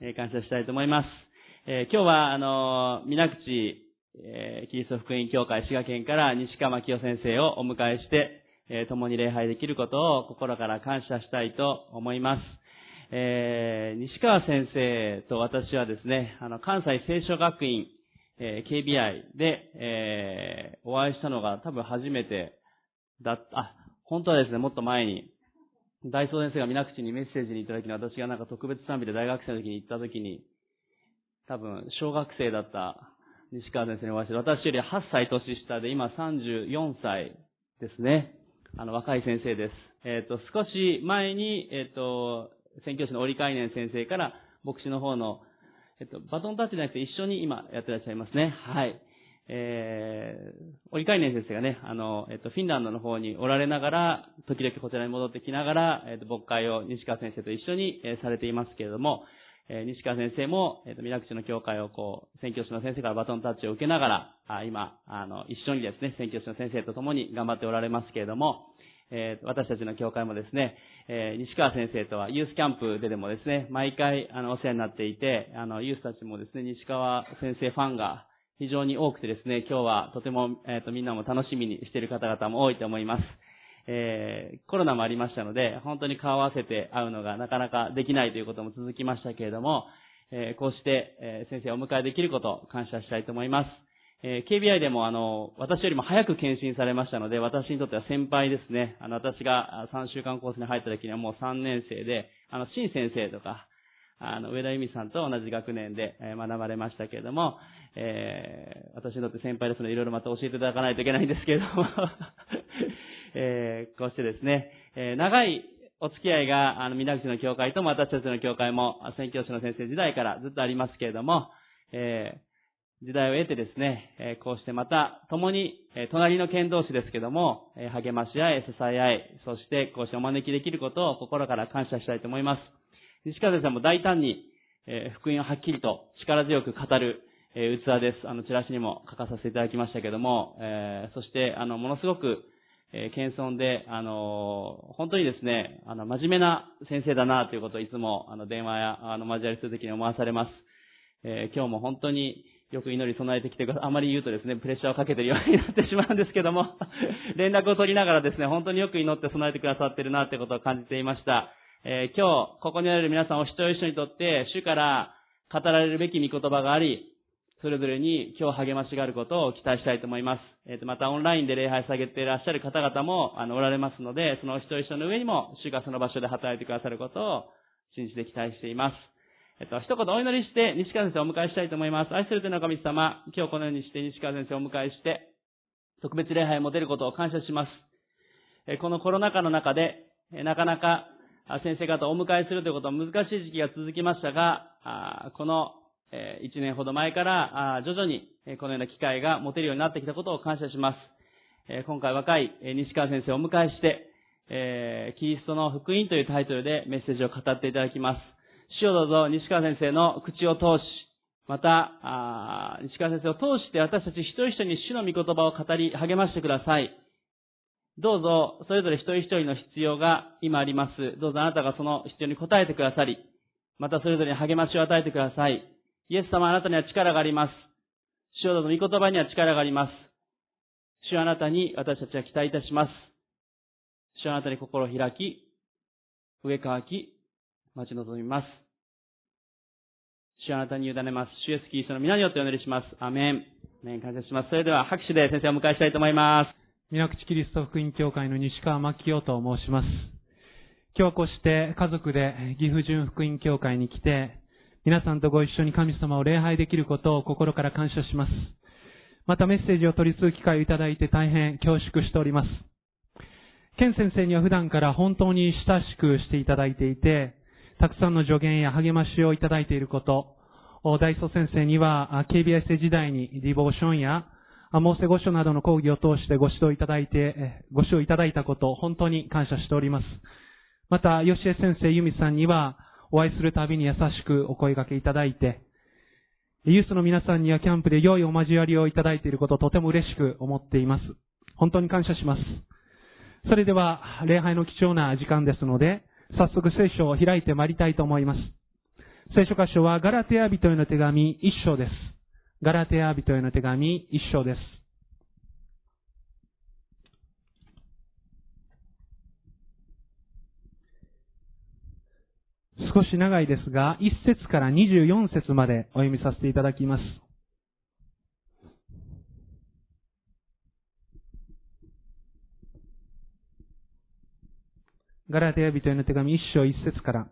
[0.00, 1.06] え感謝したいと思います。
[1.66, 3.80] え今日は、あのー、皆口、
[4.16, 12.42] えキリスト福音教会滋賀県から西川清先生をお迎えして、え共に礼拝できることを心から感謝したいと思います。
[13.12, 17.86] え西川先生と私はですね、あの、関西聖書学院、
[18.38, 22.58] え KBI で、えお会いしたのが多分初めて
[23.22, 25.30] だった、あ、本当はですね、もっと前に、
[26.06, 30.44] 大総先生が皆口にメッセージにいただきに私がなんか特別賛美で大学生の時に行った時に、
[31.48, 33.08] 多分小学生だった
[33.52, 37.32] 西川先生にお会いして、私より8歳年下で今34歳
[37.80, 38.34] ですね。
[38.76, 39.72] あの、若い先生です。
[40.04, 42.50] えっ、と、少し前に、えっ、と、
[42.84, 45.40] 宣教師の折海年先生から牧師の方の、
[46.00, 48.54] えっ、と、バトンタッチじゃなくて一緒に今やってらっしゃいますね。
[48.66, 49.00] はい。
[49.48, 59.24] えー、折海年先生がね、あの、えっと、フィンランドの方におられながら、時々こちらに戻ってきながら、えっと、牧会を西川先生と一緒に、えーされていますけれども、
[59.68, 68.68] えー西川先生も、えっと、皆口の教会をこう、宣教師の先生からバトンタッチを受けながら、あ今、あの、一緒にですね、宣教師の先生と共に頑張っておられますけれども、
[69.10, 70.74] えー私たちの教会もですね、
[71.08, 78.24] えー西川先生とはユースキャンプででもですね、毎回、あの、お世話になっていて、あの、ユースたちもですね、西川先生ファンが
[78.58, 83.22] 非常に多くてですね、今日はとても、えっ、と、みんなも楽しみにしている方々も多いと思います。
[83.86, 89.84] えーコロナもありましたので、本当に顔を合わせて会うのがなかなかできないということも続きましたけれども、
[90.30, 93.68] えーこうして、えー先生をお迎えできることを感謝したいと思います。
[94.22, 98.96] えー KBI でもあの、私よりも早く検診されましたので、私にとっては先輩ですね。
[99.00, 103.66] あの、私が3週間コースに入った時にはもう3年生で、あの、新先生とか、
[104.18, 107.58] あの、上田由美さんと同じ学年で学ばれましたけれども、
[107.96, 111.84] えー私にとって先輩ですので、いろいろまた教えていただかないといけないんですけれども、
[113.34, 115.64] えーこうしてですね、えー長い
[116.00, 121.50] お付き合いが、あの、皆口の教会とも私たちの教会も、宣教師の先生時代からずっとありますけれども、
[121.92, 122.54] えー
[123.02, 132.60] 時代を得てですね、えーこうしてまた共に、えー隣の県同士ですけども、えー励まし合い、支え合い、そしてこうしてお招きできることを心から感謝したいと思います。
[133.24, 134.44] 西川先生も大胆に、
[134.86, 137.22] えー福音をはっきりと力強く語る、
[137.56, 138.28] えー器です。
[138.28, 142.42] あの、チラシにも書かさせていただきましたけども、えーそして、あの、ものすごく、
[142.92, 150.50] えー謙遜で、あの本当にですね、あの、真面目な先生だなということをいつも、あの、電話や、あの、交わりするときに思わされます。
[151.22, 153.84] えー今日も本当によく祈り備えてきてください。
[153.86, 156.74] あまり言うとですね、プレッシャーをかけてるようになってしまうんですけども、
[157.38, 161.52] 連絡を取りながらですね、本当によく祈って備えてくださってるなってことを感じていました。
[161.84, 165.14] えー今日、ここにおられる皆さんお一人一人にとって、主から
[165.52, 167.13] 語られるべき御言葉があり、
[167.64, 170.40] それぞれに今日励ましがあることを期待したいと思います。
[170.68, 177.44] えっ、と、またオンラインで礼拝下げていらっしゃる方々も、あの、おられますので、そのお一人一人の上にも、主がその場所で働いてくださることを
[177.94, 178.96] 信じて期待しています。
[179.60, 182.12] えっと、一言お祈りして、西川先生をお迎えしたいと思います。
[182.12, 185.32] 愛する天の神様、今日このようにして西川先生をお迎えして、
[186.02, 187.70] 特別礼拝を持てることを感謝します。
[188.66, 190.04] えこのコロナ禍の中で、
[190.34, 191.08] えなかなか
[191.62, 195.72] 先生方をお迎えするということは難しい時期が続きましたが、あこの
[196.14, 200.96] えー一年ほど前から、あ徐々にえこのような機会が持てるようになってきたことを感謝します。
[201.68, 204.06] え今回若い西川先生をお迎えして、
[204.48, 208.20] えキリストの福音というタイトルでメッセージを語っていただきます。
[208.80, 210.86] 主をどうぞ西川先生の口を通し、
[211.46, 216.90] また、西川先生を通して私たち一人一人に主の御言葉を語り励ましてください。
[217.98, 221.18] どうぞ、それぞれ一人一人の必要が今あります。
[221.20, 223.18] どうぞあなたがその必要に応えてくださり、
[223.78, 225.73] またそれぞれに励ましを与えてください。
[226.08, 227.50] イエス様あなたには力があります。
[228.42, 229.90] 主よどうぞ御言葉には力があります。
[231.08, 232.90] 主よあなたに私たちは期待いたします。
[234.22, 235.48] 主よあなたに心を開き、
[236.42, 237.14] 上乾き、
[237.74, 238.46] 待ち望みます。
[240.46, 241.30] 主よあなたに委ねます。
[241.46, 242.86] 主イエスキリストの皆によってお祈りします。
[243.00, 243.46] アメン。
[243.82, 244.50] アメン感謝します。
[244.50, 246.54] それでは拍手で先生をお迎えしたいと思います。
[246.90, 249.86] 皆口キリスト福音教会の西川真紀夫と申します。
[250.96, 254.43] 今日はこうして家族で岐阜純福音教会に来て、
[254.86, 258.30] 皆さんとご一緒に神様を礼拝できることを心から感謝します。
[259.24, 262.48] またメッセージを取り次ぐ機会をいただいて大変恐縮しております。
[263.78, 267.34] ケン先生には普段から本当に親しくしていただいていて、
[267.80, 270.36] たくさんの助言や励ましをいただいていること、
[271.00, 274.26] 大祖先生には KBI 生時代にディボーションや
[274.70, 280.04] モーセ御書などの講義を通してご指導いただいて、ご指導いただいたことを本当に感謝しております。
[280.90, 282.76] また、吉江先生、由美さんには、
[283.10, 285.60] お会いするたびに優しくお声掛けいただいて、
[286.64, 291.02] ユースの皆さんにはキャンプで良いお交わりをいただいていることをとても嬉しく思っています。
[291.56, 292.40] 本当に感謝します。
[293.48, 296.02] それでは、礼拝の貴重な時間ですので、
[296.38, 298.38] 早速聖書を開いてまいりたいと思います。
[299.34, 301.90] 聖書箇所はガラテヤ人への手紙一章です。
[302.62, 304.73] ガラテヤ人への手紙一章です。
[312.94, 317.02] 少し長いですが、1節から24節までお読みさせていただきます。
[325.30, 327.28] ガラテヤ人への手紙1章1節から。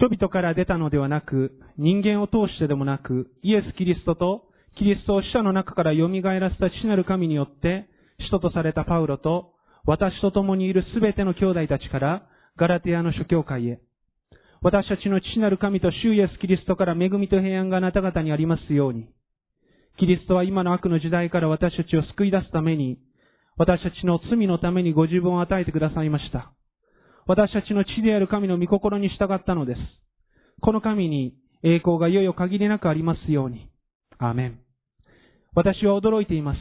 [0.00, 4.44] 人々から出たのではなく、人間を通してでもなく、イエス・キリストと、
[4.78, 7.86] キリストを死者の中から蘇らせた父なる神によって、
[8.24, 12.26] 使徒とされたパウロと、私と共にいるすべての兄弟たちから、
[12.56, 13.80] ガラテヤの諸教会へ。
[14.62, 19.08] 私たちの父なる神と主イエス・キリストから恵みと平安があなた方にありますように。
[19.98, 22.98] キリストは今の悪の時代から私たちを救い出すために、
[23.56, 26.52] 私たちの罪のためにご自分を与えてくださいました。
[27.26, 29.78] 私たちの父である神の御心に従ったのです。
[30.60, 33.68] この神に栄光がいよいよ限りなくありますように。
[34.18, 34.60] アーメン。
[35.54, 36.58] 私は驚いています。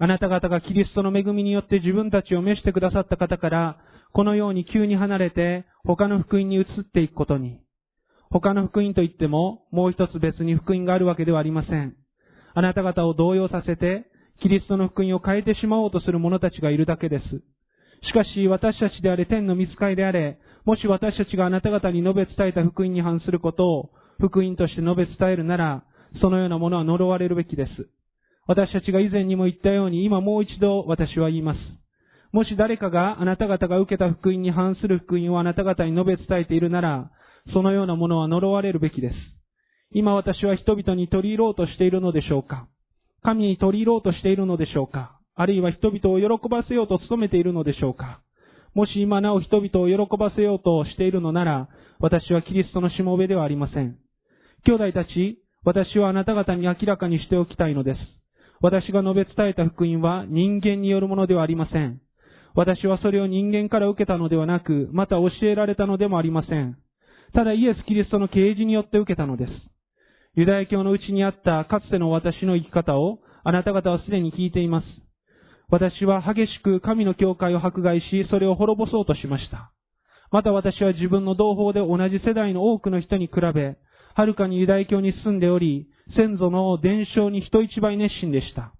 [0.00, 3.78] あなた方がキリストの恵みによって自分たちを召してくださった方から、
[4.12, 7.60] このように急に離れて他の福音に移っていくことに。
[8.30, 11.96] 他の福音といっても、もう一つ別に福音があるわけではありません。
[12.54, 14.06] あなた方を動揺させて、
[14.40, 17.24] キリストの福音を変えてしまおうとする者たちがいるだけです。
[18.06, 23.90] しかし、私たちであれ、天の見つかりであれ、もし私たちがあなた方に述べ伝えた福音に反することを、
[24.20, 25.82] 福音として述べ伝えるなら、
[26.20, 27.88] そのようなものは呪われるべきです。
[28.48, 31.58] 私たちが以前にも言ったように、今もう一度私は言います。
[32.32, 37.10] もし誰かがあなた方が受けた福音に反する福音をあなた方に述べ伝えているなら、
[37.52, 39.14] そのようなものは呪われるべきです。
[39.92, 42.68] 今私は人々に取り入ろうとしているのでしょうか
[43.22, 48.20] 神に取り入ろうとしているのでしょうかあるいは人々を喜ばせようと努めているのでしょうか
[48.74, 51.68] もし今なお人々を喜ばせようとしているのなら、
[52.00, 53.98] 私はキリストのしもべではありません。
[54.64, 57.98] 兄弟たち、私はあなた方に明らかにしておきたいのです。
[58.60, 62.00] 私が述べ伝えた福音は人間によるものではありません。
[62.54, 66.76] 私はそれを人間から受けたのではなく、また教えられたのでもありません。
[67.34, 69.52] ただイエス・キリストの啓示によって受けたのです。
[70.34, 74.86] ユダヤ教のうちにあったかつての私の生き方をあなた方はすでに聞いています。
[75.70, 79.70] 私は激しく神の教会を迫害し、それを滅ぼそうとしました。
[80.30, 83.76] また私は自分の同胞で同じ世代の多くの人に比べ、
[84.14, 88.72] はるかにユダヤ教に住んでおり、先祖の伝承に人一倍熱心でした。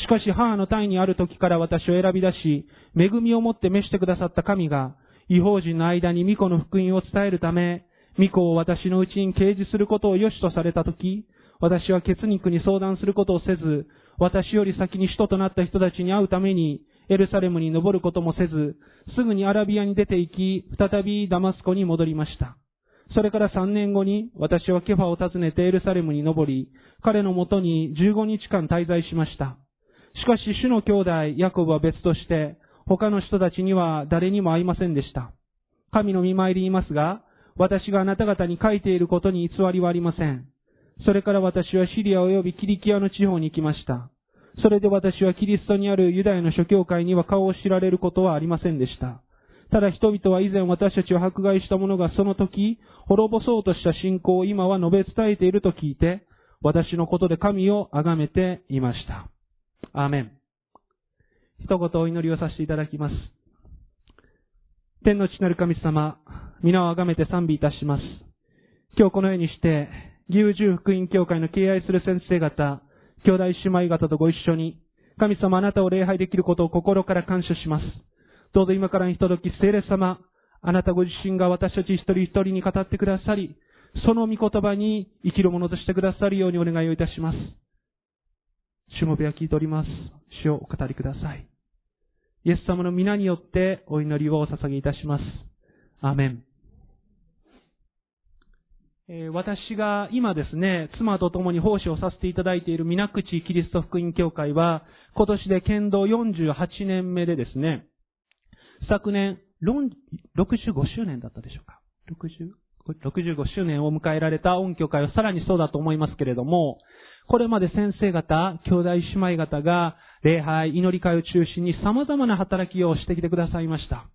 [0.00, 2.66] しかし母の体にある時から私を選び出し、
[2.96, 4.94] 恵みをもって召してくださった神が、
[5.28, 7.84] 違法人の間に巫女の福音を伝えるため、
[8.16, 11.24] 巫女を私のうちに掲示することを良しとされた時、
[11.60, 13.86] 私は血肉に相談することをせず、
[14.18, 18.76] 私より先に使徒となった人たちに会うために、エルサレムに登ることもせず、
[19.16, 22.56] すぐにアラビアに出て行き、再びダマスコに戻りました。
[23.14, 26.68] それから3年後に、私はケファを訪ねてエルサレムに登り、
[27.02, 29.56] 彼のもとに15日間滞在しました。
[30.14, 32.56] しかし、主の兄弟、ヤコブは別として、
[32.86, 35.32] 他の人たちには誰にも会いませんでした。
[35.92, 37.22] 神の見舞いで言いますが、
[37.56, 40.46] 私があなた方に書いていることに偽りはありません。
[41.04, 44.10] それから私はシリア及びキリキアの地方に行きました。
[44.62, 49.20] それで私はキリストにあるユダヤの諸教会には顔を知られることはありませんでした。
[49.70, 56.26] ただ人々は以前私たちを迫害した者がその時、滅ぼそうとした信仰を今は述べ伝えていると聞いて、
[56.62, 59.28] 私のことで神を崇めていました。
[59.92, 60.32] アーメン。
[61.60, 63.14] 一言お祈りをさせていただきます。
[65.04, 66.18] 天の父なる神様、
[66.62, 68.02] 皆を崇めて賛美いたします。
[68.96, 69.88] 今日このようにして、
[70.28, 72.82] 義勇従福音教会の敬愛する先生方、
[73.24, 74.80] 兄弟姉妹方とご一緒に、
[75.18, 77.84] 神様あなたを礼拝できることを心から感謝します。
[78.58, 80.18] どうぞ今からに届き、聖霊様、
[80.62, 83.54] あなたご自身が私たち一人一人に語ってくださり、
[84.04, 87.38] その御言葉に生きるものとしてくださるようにお願いをいたします。
[89.00, 89.88] 主もべは聞いております。
[90.42, 91.46] 主をお語りください。
[92.46, 95.22] イエス様の皆によってお祈りをお捧げいたします。
[96.00, 96.42] アーメン。
[99.08, 104.82] え私が今ですね、妻と共に奉仕をさせていただいている皆口キリスト福音教会は、
[105.14, 106.54] 今年で剣道48
[106.86, 107.86] 年目でですね、
[108.88, 111.80] 昨年、65周年だったでしょうか
[113.04, 116.78] ？65周年を迎えられた音響会はさらにそうだと思いますけれども、
[117.28, 124.06] これまで先生方、兄弟姉妹方が礼拝、祈り会を中心に様々な働きをしてきてくださいました。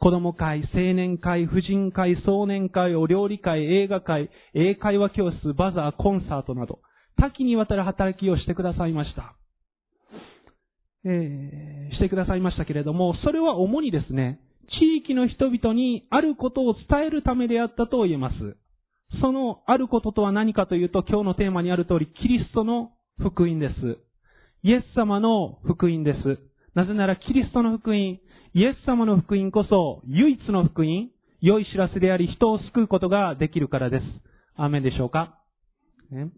[0.00, 6.80] 子供会、青年会、婦人会、壮年会、お料理会、映画会、英会話教室、バザー、コンサートなど、
[7.16, 9.34] 多岐にわたる働きをしてくださいました。
[11.04, 14.40] えーしてくださいましたけれども、それは主にですね、
[14.80, 18.34] 地域の人々にあることを伝えるためであったと言えます。
[19.20, 23.98] そのあることとは何かというと、今日のテーマにある通り、キリストの福音です。
[24.62, 26.38] イエス様の福音です。
[26.74, 28.20] なぜならキリストの福音、イ
[28.54, 34.02] エス様の福音こそ唯一の福音、良い知らせであり人を救うことができるからです。
[34.56, 35.38] アーメンでしょうか、
[36.10, 36.30] ね、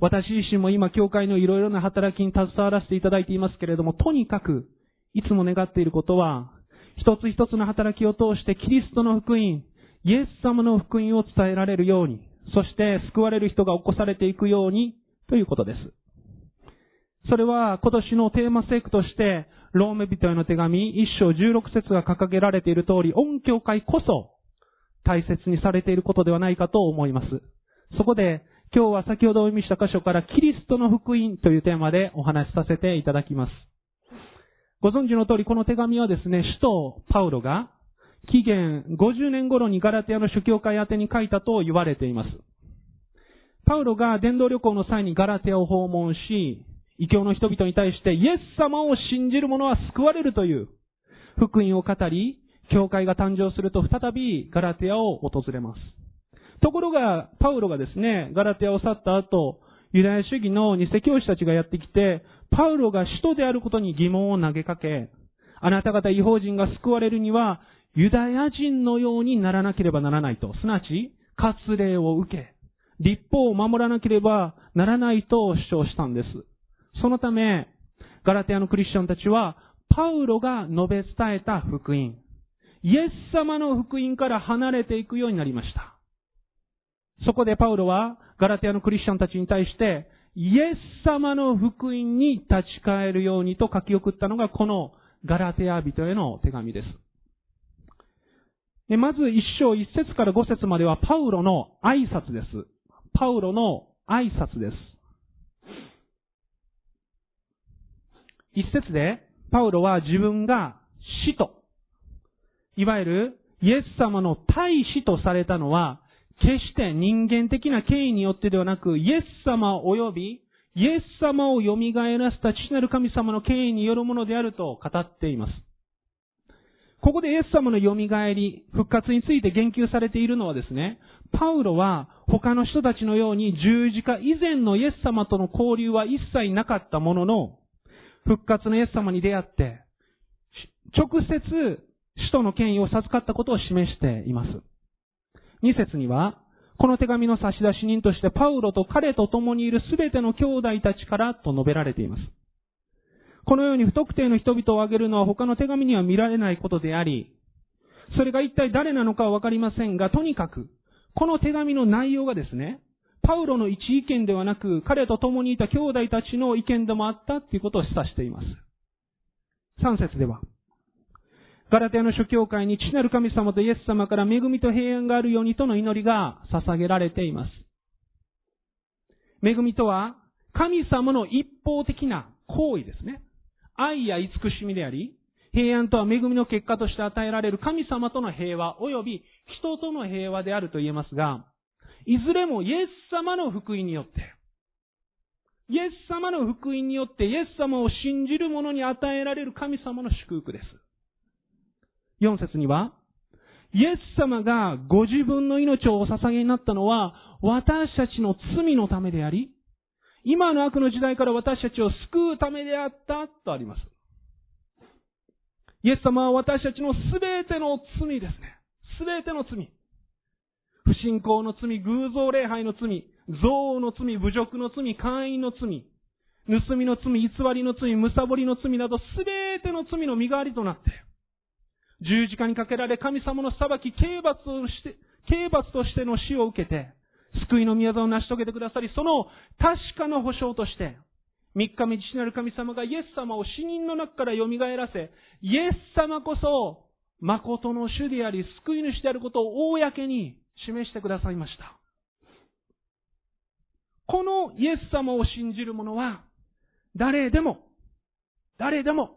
[0.00, 4.66] 私自身も今、教会のいろいろな働きに携わらせていただいていますけれども、とにかく、
[5.14, 6.50] いつも願っていることは、
[6.96, 9.62] 一つ一つの働きを通してキリストの福音、
[10.04, 12.20] イエス様の福音を伝えられるように、
[12.52, 14.94] そして救われる人が起こされていくように、
[15.28, 15.78] ということです。
[17.30, 24.30] それは今年のテーマセクとして、ローメ人への手紙一章十六節が掲げられている通り、音教会こそ
[25.04, 27.26] 大切にされていることではないかと思います。
[27.96, 28.42] そこで、
[28.74, 33.52] 今日は先ほどお読みした箇所からキリストの福音というテーマでお話しさせていただきます。
[34.82, 37.70] ご存知の通り、この手紙はですね、首都パウロが、
[38.32, 42.30] 紀元50年頃にガラテアの主教会宛てに書いたと言われています。
[43.64, 46.66] パウロが伝道旅行の際にガラテアを訪問し、
[46.98, 50.68] 異教の人々に対してイエス様を信じる者は救われるという
[51.38, 52.40] 福音を語り、
[52.72, 56.03] 教会が誕生すると再びガラテアを訪れます。
[56.64, 59.60] ところが、パウロがですね、ガラテアを去った後、
[59.92, 65.10] ユダヤ主義の偽教師たちがやってきて、パウロが使徒であることに疑問を投げかけ、
[65.60, 67.60] あなた方違法人が救われるには、
[67.94, 72.54] ユダヤ人のようにならなければならないと、すなわち、割礼を受け、
[72.98, 76.26] 立法を守らなければならないと主張したんです。
[77.02, 77.68] そのため、
[78.24, 79.58] ガラテアのクリスチャンたちは、
[79.90, 82.14] パウロが述べ伝えた福音、
[82.82, 85.93] イエス様の福音から離れていくようになりました。
[87.24, 92.48] そこでパウロはガラテアのクリスチャンたちに対して、イエス様の福音に立
[92.80, 94.92] ち返るようにと書き送ったのがこの
[95.24, 96.86] ガラテア人への手紙です。
[98.96, 102.46] まず一章一節から五節まではパウロの挨拶です。
[103.14, 104.76] パウロの挨拶です。
[108.54, 110.76] 一節で、パウロは自分が
[111.26, 111.62] 死と、
[112.76, 116.00] いわゆるイエス様の大使とされたのは、
[116.44, 120.42] 決して人間的な権威によってではなく、イエス様及び、
[120.76, 121.74] イエス様を蘇
[122.18, 125.52] らせた父なる神様の権威によるものであると語っています。
[127.00, 127.94] ここでイエス様の蘇
[128.34, 130.98] り、復活について言及されているのはですね、
[131.32, 137.58] パウロは他の人たちのように十字架以前のイエス様との交流は一切なかったものの、
[138.24, 139.80] 復活のイエス様に出会って、
[140.94, 141.80] 直接
[142.16, 144.73] 使徒の権威を授かったことを示しています。
[145.64, 146.38] 2節には、
[146.78, 152.22] この手紙の差出人としてパウロと彼と共にいるすべての兄弟たちからと述べられています。
[153.46, 157.30] このように不特定の人々を挙げるのは他の手紙には見られないことであり、
[158.16, 160.68] それが一体誰なのかはわかりませんが、とにかく、
[161.14, 162.80] この手紙の内容がですね、
[163.22, 168.46] パウロの一意見ではなく、彼と共にいた兄弟たちの意見でもあったということを示唆しています。
[169.82, 170.40] 3節では、
[171.70, 177.50] ガラテアの諸教会に父なる神様とイエス様から恵みと平安があるようにとの祈りが捧げられています。
[179.46, 180.16] 恵みとは、
[180.52, 183.22] 神様の一方的な行為ですね。
[183.76, 185.16] 愛や慈しみであり、
[185.52, 189.24] 平安とは恵みの結果として与えられる神様との平和及び
[189.58, 191.44] 人との平和であると言えますが、
[192.06, 194.34] いずれもイエス様の福音によって、
[195.68, 200.64] イエス様の福音によってイエス様を信じる者に与えられる神様の祝福です。
[202.20, 202.92] 4節には、
[203.72, 209.50] イエス様がご自分の命をお捧げになったのは、私たちの罪のためであり、
[210.22, 213.80] 今の悪の時代から私たちを救うためであったとあります。
[215.82, 218.56] イエス様は私たちのすべての罪ですね。
[218.98, 219.70] すべての罪。
[220.84, 225.84] 不信仰の罪、偶像礼拝の罪、憎悪の罪、侮辱の罪、会員の罪、
[226.46, 230.82] 盗みの罪、偽りの罪、むさぼりの罪などすべての罪の身代わりとなって、
[232.04, 234.96] 十字架にかけられ神様の裁き、刑罰をして、
[235.28, 236.92] 刑罰としての死を受けて、
[237.48, 239.24] 救いの宮沢を成し遂げてくださり、その
[239.58, 240.96] 確かな保証として、
[241.54, 246.84] 三日目父なる神様がイエス様を死人の中から蘇らせ、イエス様こそ、
[247.20, 251.78] 誠の主であり、救い主であることを公に示してくださいました。
[254.06, 256.22] このイエス様を信じる者は、
[256.96, 257.60] 誰でも、
[258.58, 259.16] 誰でも、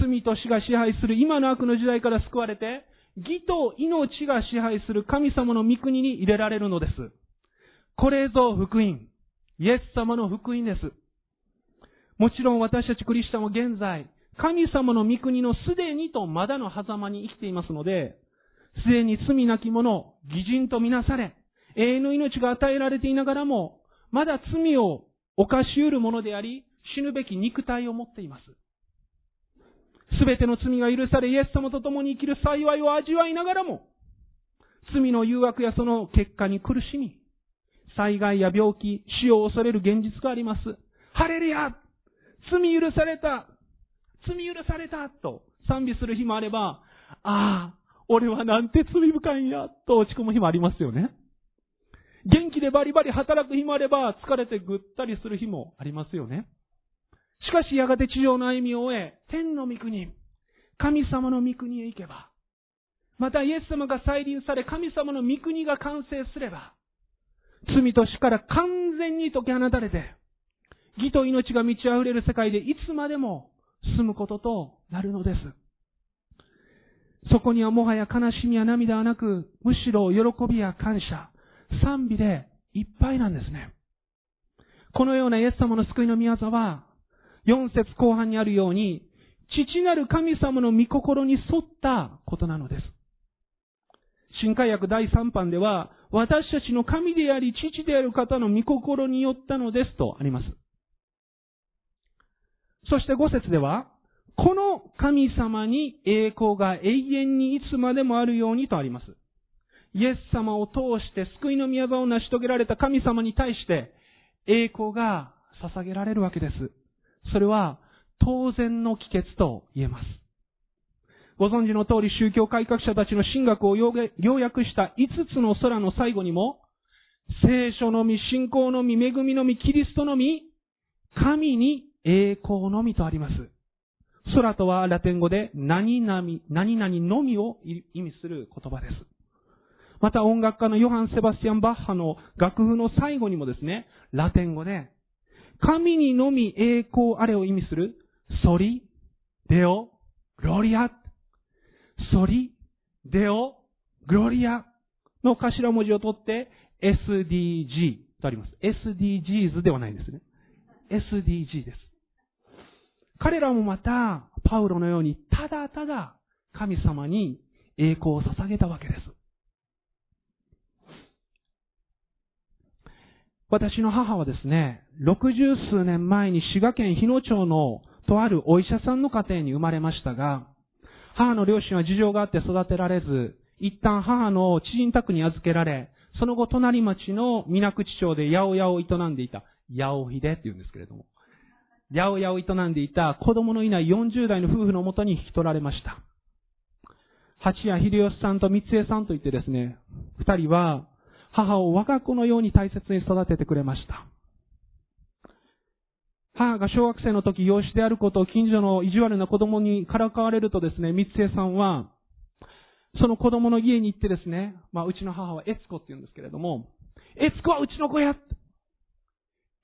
[0.00, 2.84] 罪と死が支配する今の悪の時代から救われて、
[3.16, 6.92] 義と命が支配する神様の御国に入れられるのです。
[7.96, 9.08] これぞ福音。
[9.58, 10.92] イエス様の福音です。
[12.18, 18.16] もちろん私たちクリスチャンは現在、神様の御国のすでにとまだの狭間に生きていますので、
[18.84, 21.34] すでに罪なき者、偽人とみなされ、
[21.74, 23.80] 永遠の命が与えられていながらも、
[24.10, 25.04] まだ罪を
[25.36, 26.64] 犯し得るものであり、
[26.94, 28.42] 死ぬべき肉体を持っています。
[30.18, 33.86] すべての罪が許され、イエス様と共に生きる幸いを味わいながらも、
[34.92, 37.16] 罪の誘惑やその結果に苦しみ、
[37.96, 40.78] 災害や病気、死を恐れる現実があります。
[41.12, 41.76] ハレルヤ
[42.50, 43.46] 罪許された
[44.26, 46.80] 罪許されたと賛美する日もあれば、
[47.22, 47.74] ああ、
[48.08, 51.10] 俺はなんて罪深いんや、と落ち込む日もありますよね。
[52.24, 56.46] 元気でバリバリ働く日もあれば、疲れてぐったりする日もありますよね。
[57.46, 60.12] しかしやがて地上の歩みを終え、天の御国、
[60.78, 62.30] 神様の御国へ行けば、
[63.18, 66.74] またイエス様が再臨され、神様の御国が完成すれば、
[67.66, 70.14] 罪と死から完全に解き放たれて、
[70.96, 73.50] 義と命が満ち溢れる世界でいつまでも
[73.96, 75.36] 住むこととなるのです。
[77.30, 80.18] そこにはもはや悲しみや涙はなく、むしろ喜
[80.48, 81.30] びや感謝、
[81.82, 83.72] 賛美でいっぱいなんですね。
[84.94, 86.84] このようなイエス様の救いの御業は、
[87.48, 89.02] 4節後半にあるように、
[89.50, 91.42] 父なる神様の御心に沿っ
[91.82, 92.82] たことなのです。
[94.42, 100.46] 新海訳第3版では、私たちの神であり父である方の御心によったのですとあります。
[102.90, 103.88] そして5節では、
[104.36, 109.16] この神様に栄光が永遠にいつまでもあるようにとあります。
[109.94, 110.74] イエス様を通
[111.04, 113.92] して救いの御業を成し遂げられた神様に対して
[114.46, 115.32] 栄光が
[115.74, 116.70] 捧げられるわけです。
[117.32, 117.78] それは
[118.20, 120.04] 当然の帰結と言えます。
[121.38, 126.60] ご存知の通り宗教改革者たちの神学を要約した5つの空の最後にも、
[127.42, 130.42] 聖書のみ、信仰のみ、恵みのみ、キリストのみ、
[131.14, 133.32] 神に栄光のみとあります。
[134.34, 137.58] 空とはラテン語で何々、何々のみを
[137.94, 138.94] 意味する言葉です。
[140.00, 144.90] また音楽家のヨハン・セバスティアン・バッハの楽譜の最後にもですね、ラテン語で、
[145.60, 147.96] 神にのみ栄光あれを意味する、
[148.44, 148.82] ソリ、
[149.48, 149.88] デオ、
[150.38, 150.90] グロリア、
[152.12, 152.52] ソリ、
[153.04, 153.56] デオ、
[154.06, 154.64] グロリア？
[155.24, 156.48] の頭文字を取って
[156.82, 158.52] SDG とあります。
[158.62, 160.20] SDGs ではないんですね。
[160.90, 161.78] SDG です。
[163.18, 166.14] 彼らもまた、パウロのように、ただただ
[166.52, 167.40] 神様に
[167.76, 169.00] 栄光を捧げたわけです。
[173.50, 175.38] 私の母はですね、六十
[175.70, 180.46] 数年前に滋賀県日野町のとあるお医者さんの家庭に生まれましたが、
[181.14, 185.88] 母の両親は事情があって育てられず、一旦母の知人宅に預けられ、
[186.20, 191.06] その後隣町の水口町で八百屋を営んでいた、八百秀って言うんですけれども、
[191.90, 195.98] 八百屋を営んでいた子供のいない40代の夫婦のもとに引き取られました。
[197.38, 199.78] 八谷秀吉さんと三江さんといってですね、
[200.18, 200.84] 二人は
[201.32, 204.06] 母を我が子のように大切に育ててくれました。
[206.34, 211.90] 母が小学生の時養子であることを近所の意地悪な子供にからかわれるとですね、三つ江さんは、
[213.00, 216.68] その子供の家に行ってですね、まあうちの母はエツコって言うんですけれども、
[217.16, 218.14] エツコはうちの子や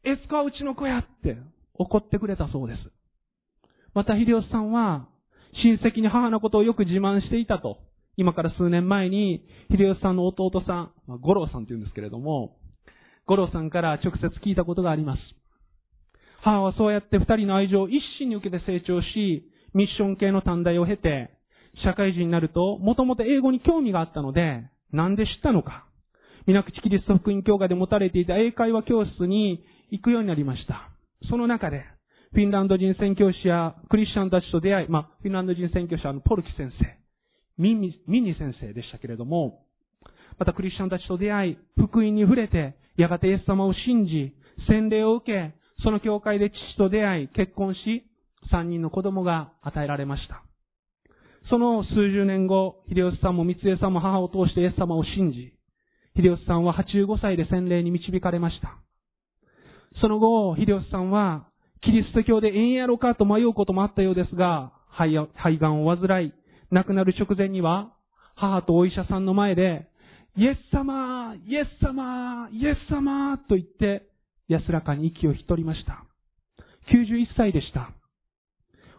[0.05, 1.39] エツコはうちの子やって
[1.75, 2.81] 怒ってくれたそうです。
[3.95, 5.09] また、秀吉さんは、
[5.63, 7.79] 親戚に母のことをよく自慢していたと。
[8.17, 12.57] 今から数年前に、秀吉さんの弟さん、五郎さんって言うんですけれども、
[13.27, 15.21] 五郎さんから直接聞いたことがあります。
[16.43, 21.31] 母はそうやって二人の愛情を一心に受けて成長し、ミッション系の短大を経て、
[21.83, 25.87] 社会人になると、もともと英語に興味があったので、なんで知ったのか。
[26.47, 30.91] 皆口キリスト福音教会で持たれていた英会話教室に行くようになりました。
[31.31, 31.85] その中で、
[32.33, 37.04] フィンランド人宣教師やクリスチャンたちと出会い、まあ、フィンランド人宣教師はポルキ先生、
[37.59, 39.65] ミニ、ミニ先生でしたけれども、
[40.39, 44.35] またクリスチャンたちと出会い、福音に触れて、やがてイエス様を信じ、
[44.69, 48.05] 洗礼を受け、その教会で父と出会い、結婚し、
[48.51, 50.43] 三人の子供が与えられました。
[51.51, 55.53] その数十年後、秀吉さんも三江さんも母を通してイエス様を信じ、
[56.17, 58.79] 秀吉さんは85歳で洗礼に導かれました。
[60.01, 61.49] その後、秀吉さんは、
[61.83, 66.33] キリスト教でええんやろかと迷うこともあったようですが、肺がんを患い、
[66.71, 67.93] 亡くなる直前には、
[68.37, 69.89] 母とお医者さんの前で、
[70.37, 74.09] イエス様、イエス様、イエス様と言って、
[74.49, 76.05] 安らかに息を引き取りました。
[76.93, 77.91] 91歳でした。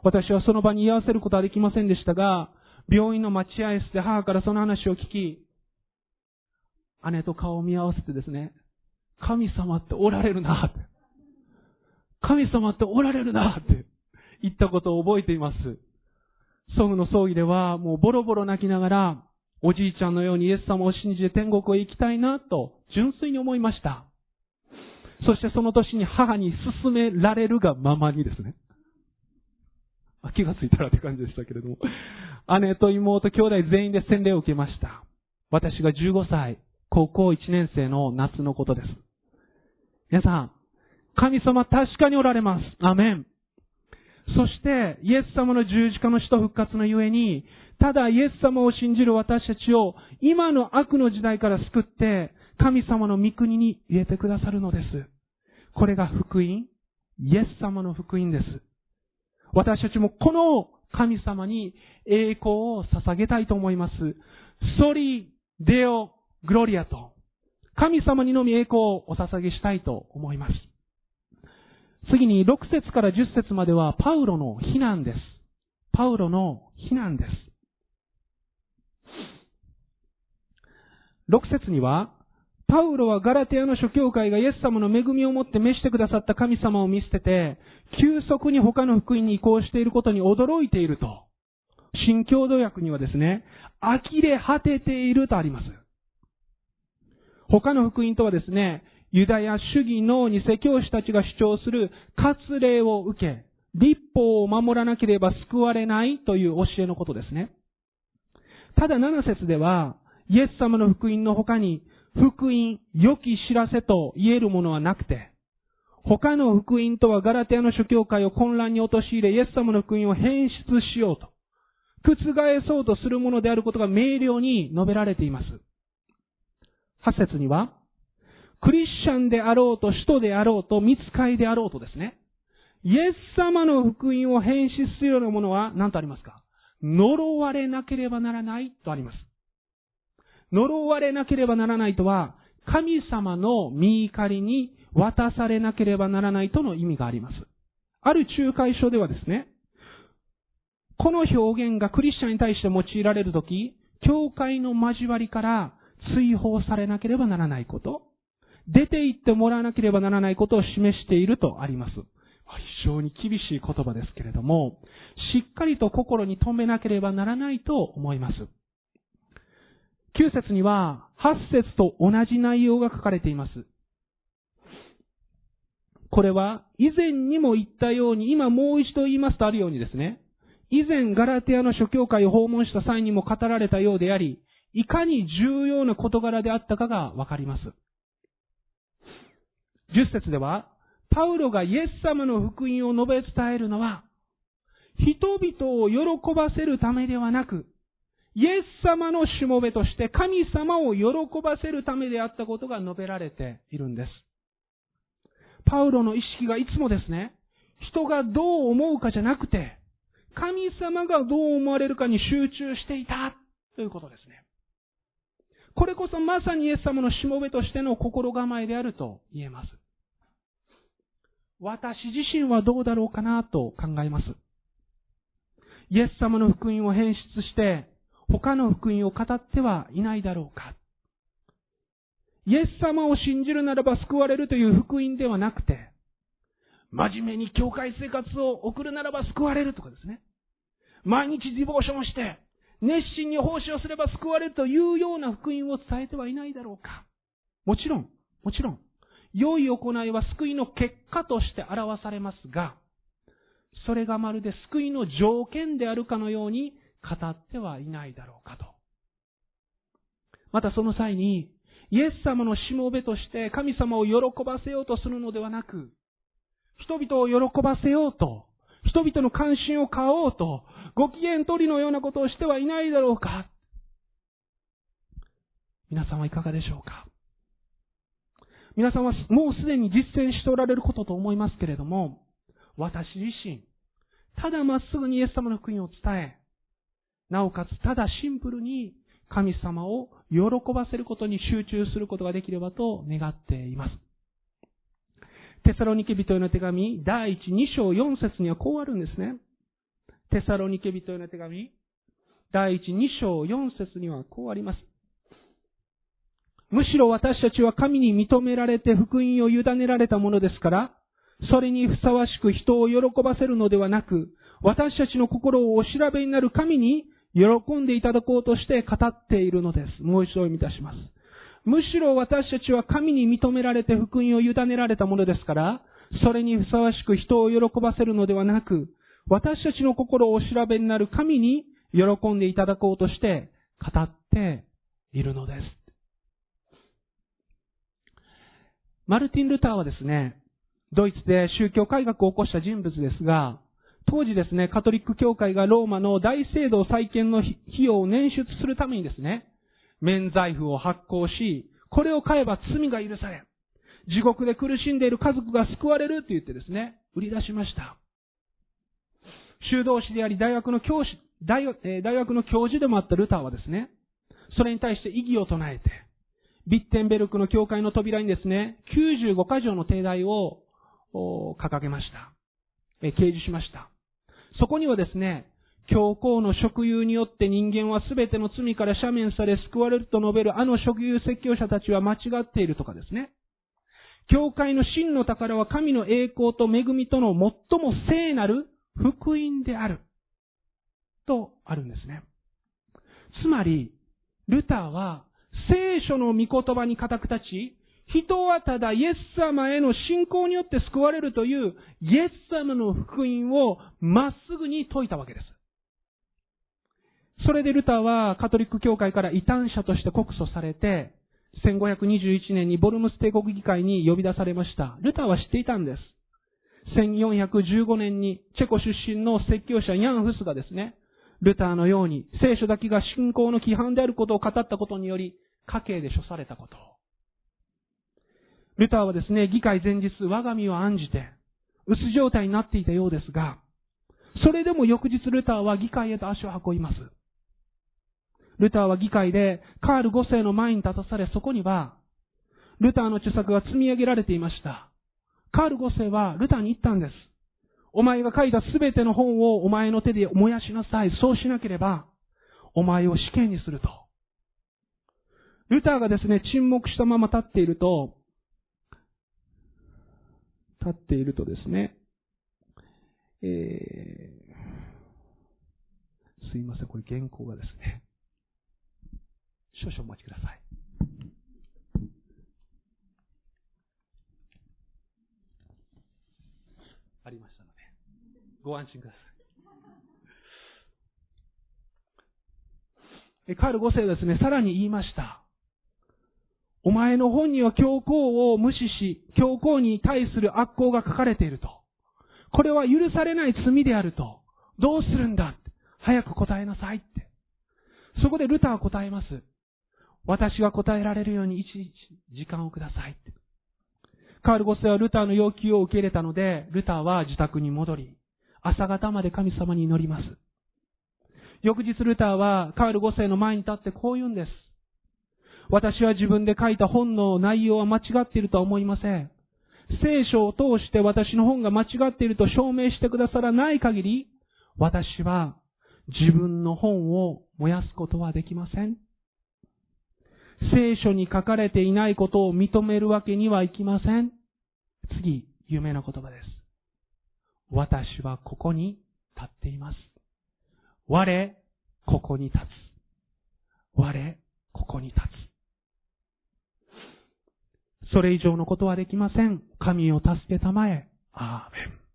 [0.04, 2.50] 私はその場に居合わせることはできませんでしたが、
[2.88, 5.46] 病院の待合室で母からその話を聞き、
[7.12, 8.54] 姉と顔を見合わせてですね、
[9.20, 10.72] 神様っておられるな。
[12.22, 13.86] 神様っておられるなって
[14.42, 15.56] 言ったことを覚えています。
[16.78, 19.24] 祖父の葬儀ではもうボロボロ泣きながら、
[19.62, 24.06] おじいちゃんのようにイエス様を信じて天国へ行きたいなと純粋に思いました。
[25.26, 28.56] そしてその年に母に勧められるがままにですね。
[30.36, 31.78] 気がついたらって感じでしたけれども。
[32.60, 35.04] 姉と妹、兄弟全員で洗礼を受けました。
[35.50, 36.58] 私が15歳、
[36.90, 38.88] 高校1年生の夏のことです。
[40.12, 40.52] 皆さん、
[41.16, 42.64] 神様確かにおられます。
[42.80, 43.26] アメン。
[44.34, 47.46] そして、イエス様の十字架の死と復活のゆえに、
[47.80, 55.06] ただイエス様を信じる私たちを今の悪の時代から救って、神様の御国に入れてくださるのです。
[55.74, 56.66] これが福音、
[57.20, 58.44] イエス様の福音です。
[59.54, 61.74] 私たちもこの神様に
[62.06, 63.94] 栄光を捧げたいと思います。
[64.80, 66.12] ソリ、デオ、
[66.46, 67.12] グロリアと、
[67.76, 70.54] 神様にのみ栄光をお捧げしたいと思います。
[72.12, 75.18] 次に6節から10節まではパウロの非難です。
[75.92, 77.30] パウロの非難です。
[81.30, 82.12] 6節には、
[82.68, 87.58] パウロはガラテアの諸教会がイエス様の恵みをもって召してくださった神様を見捨てて、
[88.00, 91.24] 急速に他の福音に移行していることに驚いていると。
[92.06, 93.44] 新共同訳にはですね、
[93.82, 95.66] 呆れ果てているとあります。
[97.50, 98.84] 他の福音とはですね、
[99.16, 107.50] ユダヤ主義の偽教師たちが主張する割礼を受け、立法を守らなければ救われないという教えのことですね。
[108.76, 109.96] ただ7節では、
[110.28, 111.82] イエス様の福音の他に、
[112.16, 115.32] 福音、良き知らせと言えるものはなくて、
[116.04, 120.56] 他の福音とはガラテアの諸教会を混乱に陥れ、イエス様の福音を変質
[120.94, 121.30] しようと、
[122.04, 122.18] 覆
[122.68, 125.46] そうとするものであることが明瞭に述べられています。
[127.10, 127.72] 8節には、
[128.66, 132.18] クリスチャンであろうと、使徒であろうと、見つかいであろうとですね、
[132.84, 136.42] イエス様の福音を変質するようなものは何とありますか？
[136.82, 139.18] 呪われなければならないとあります。
[140.52, 147.36] 呪われなければならないとは、神様の見怒りに渡されなければならないとの意味があります。
[148.02, 149.48] ある仲介書ではですね、
[150.98, 155.74] この表現がクリスチャンに対して用いられるとき、教会の交わりから
[156.16, 158.04] 追放されなければならないこと、
[158.68, 161.92] 出て行ってもらわなければならないことを示しているとあります。
[162.84, 164.80] 非常に厳しい言葉ですけれども、
[165.34, 168.34] しっかりと心に留めなければならないと思います。
[170.18, 173.66] 9節には、8節と同じ内容が書かれています。
[176.10, 180.22] これは、以前にも言ったように、今もう一度言いますとあるようにですね、
[180.70, 184.40] 以前ガラテアの諸教会を訪問した際にも語られたようであり、
[184.74, 187.62] いかに重要な事柄であったかがわかります。
[189.96, 190.68] 10節では、
[191.10, 194.04] パウロがイエス様の福音を述べ伝えるのは、
[195.00, 197.66] 人々を喜ばせるためではなく、
[198.36, 201.06] イエス様のしもべとして神様を喜
[201.42, 204.10] ばせるためであったことが述べられているんです。
[205.66, 207.34] パウロの意識がいつもですね、
[207.90, 209.78] 人がどう思うかじゃなくて、
[210.34, 213.36] 神様がどう思われるかに集中していた
[213.76, 214.44] ということですね。
[215.76, 219.68] これこそまさにイエス様のしもべとしての心構えであると言えます。
[221.60, 224.26] 私自身はどうだろうかなと考えます。
[225.90, 227.86] イエス様の福音を変質して、
[228.28, 230.76] 他の福音を語ってはいないだろうか。
[232.48, 235.90] イエス様を信じるならば救われるという福音ではなくて、
[236.92, 240.22] 真面目に教会生活を送るならば救われるとかですね。
[241.04, 242.40] 毎日ディボーションして、
[242.82, 247.06] 熱心に奉仕をすれば救われるというような福音を伝えてはいないだろうか。
[247.66, 248.10] もちろん、
[248.44, 248.80] もちろん、
[249.38, 252.76] 良い行いは救いの結果として表されますが、
[253.86, 258.66] それがまるで救いの条件であるかのように語ってはいないだろうかと。
[260.54, 261.52] またその際に、
[261.92, 264.14] イエス様のしもべとして神様を喜
[264.46, 265.92] ばせようとするのではなく、
[266.78, 268.46] 人々を喜ばせようと、
[268.88, 270.64] 人々の関心を買おうと、
[270.96, 273.50] ご機嫌取りのようなことをしてはいないだろうか。
[275.92, 277.06] 皆さんはいかがでしょうか？
[278.76, 282.22] 皆さんはもうすでに実践しておられることと思いますけれども、
[282.78, 283.64] 私自身、
[284.36, 286.38] ただまっすぐにイエス様の福音を伝え、
[287.30, 288.94] なおかつただシンプルに
[289.30, 293.92] 神様を喜ばせることに集中することができればと願っています。
[295.64, 299.38] テサロニケ人への手紙、第一2章4節にはこうあるんですね。
[300.32, 301.72] テサロニケ人への手紙、
[302.52, 304.95] 第一2章4節にはこうあります。
[306.72, 310.92] むしろ私たちは神に認められて福音を委ねられたものですから、
[311.52, 314.30] それにふさわしく人を喜ばせるのではなく、
[314.62, 320.04] 私たちの心をお調べになる神に喜んでいただこうとして語っているのです。
[320.04, 320.98] もう一度読み出します。
[321.66, 325.82] むしろ私たちは神に認められて福音を委ねられたものですから、
[326.24, 328.88] それにふさわしく人を喜ばせるのではなく、
[329.28, 333.50] 私たちの心をお調べになる神に喜んでいただこうとして
[333.94, 334.64] 語って
[335.12, 335.85] いるのです。
[339.08, 340.36] マルティン・ルターはですね、
[340.92, 343.60] ドイツで宗教改革を起こした人物ですが、
[344.08, 349.48] 当時ですね、カトリック教会がローマの大聖堂再建の費用を捻出するためにですね、
[350.02, 353.44] 免罪符を発行し、これを買えば罪が許され、
[354.08, 357.98] 地獄で苦しんでいる家族が救われると言ってですね、売り出しました。
[359.72, 361.10] 修道士であり大学の教師、
[361.42, 363.90] 大学の教授でもあったルターはですね、
[364.58, 366.05] それに対して異議を唱えて、
[366.68, 370.64] ビッテンベルクの教会の扉にですね、95箇条の定題を
[371.14, 372.34] 掲げました。
[373.02, 373.90] 掲示しました。
[374.60, 375.48] そこにはですね、
[375.88, 383.30] 教皇の職有によって人間は全ての罪から赦免され救われると述べるあの職有説教者たちは間違っているとかですね。
[384.28, 388.66] 教会の真の宝は神の栄光と恵みとの最も聖なる
[388.98, 390.00] 福音である。
[391.28, 392.24] とあるんですね。
[393.44, 393.92] つまり、
[394.48, 395.26] ルターは
[395.70, 397.76] 聖書の御言葉に固く立ち、
[398.14, 405.46] 人はただイエス様への信仰によって救われるというイエス様の福音をまっすぐに説いたわけです。
[407.46, 411.14] それでルターはカトリック教会から異端者として告訴されて、
[411.66, 414.98] 1521年にボルムス帝国議会に呼び出されました。
[415.02, 416.00] ルターは知っていたんです。
[416.98, 420.96] 1415年にチェコ出身の説教者ヤン・フスがですね、
[421.42, 426.78] ルターのように聖書だけが信仰の規範であることを語ったことにより、家計で処されたこと。
[428.78, 431.30] ルターはですね、議会前日、我が身を案じて、
[431.88, 433.58] 薄状態になっていたようですが、
[434.44, 436.96] それでも翌日ルターは議会へと足を運びます。
[438.60, 441.96] ルターは議会でカール5世の前に立たされ、そこには、
[442.80, 444.90] ルターの著作が積み上げられていました。
[445.52, 447.12] カール5世はルターに言ったんです。
[447.94, 451.12] お前が書いたすべての本をお前の手で燃やしなさい。
[451.22, 452.06] そうしなければ、
[452.74, 454.05] お前を死刑にすると。
[455.70, 458.14] ルターがですね、沈黙したまま立っていると、
[460.80, 461.98] 立っているとですね、
[463.42, 468.04] えー、すいません、これ原稿がですね、
[469.74, 470.60] 少々お待ちください。
[477.24, 477.76] ありましたので、
[478.62, 479.18] ご安心くださ
[483.48, 483.56] い。
[483.56, 485.45] カール5世はですね、さらに言いました。
[486.86, 491.68] お前の本には教皇を無視し、教皇に対する悪行が書かれていると。
[492.54, 494.40] これは許されない罪であると。
[494.80, 495.56] どうするんだ？
[496.00, 497.28] 早く答えなさいって。
[498.22, 499.44] そこでルターは答えます。
[500.28, 501.92] 私が答えられるように一日
[502.32, 503.34] 時間をくださいって。
[504.44, 508.16] カール5世はルターの要求を受け入れたので、ルターは自宅に戻り、
[508.62, 510.24] 朝方まで神様に祈ります。
[511.64, 514.50] 翌日ルターはカール5世の前に立ってこう言うんです。
[515.70, 519.32] 私は自分で書いた本の内容は間違っているとは思いません。
[520.02, 524.28] 聖書を通して私の本が間違っていると証明してくださらない限り、
[524.78, 525.56] 私は
[526.08, 528.98] 自分の本を燃やすことはできません。
[530.72, 534.32] 聖書に書かれていないことを認めるわけにはいきません。
[535.18, 536.48] 次、有名な言葉です。
[537.72, 538.98] 私はここに
[539.36, 539.98] 立っています。
[541.08, 541.56] 我、
[542.06, 542.62] ここに立つ。
[543.96, 544.38] 我、
[544.72, 545.55] ここに立つ。
[548.14, 549.62] それ以上のことはできません。
[549.80, 551.08] 神を助けたまえ。
[551.34, 552.06] アーメン。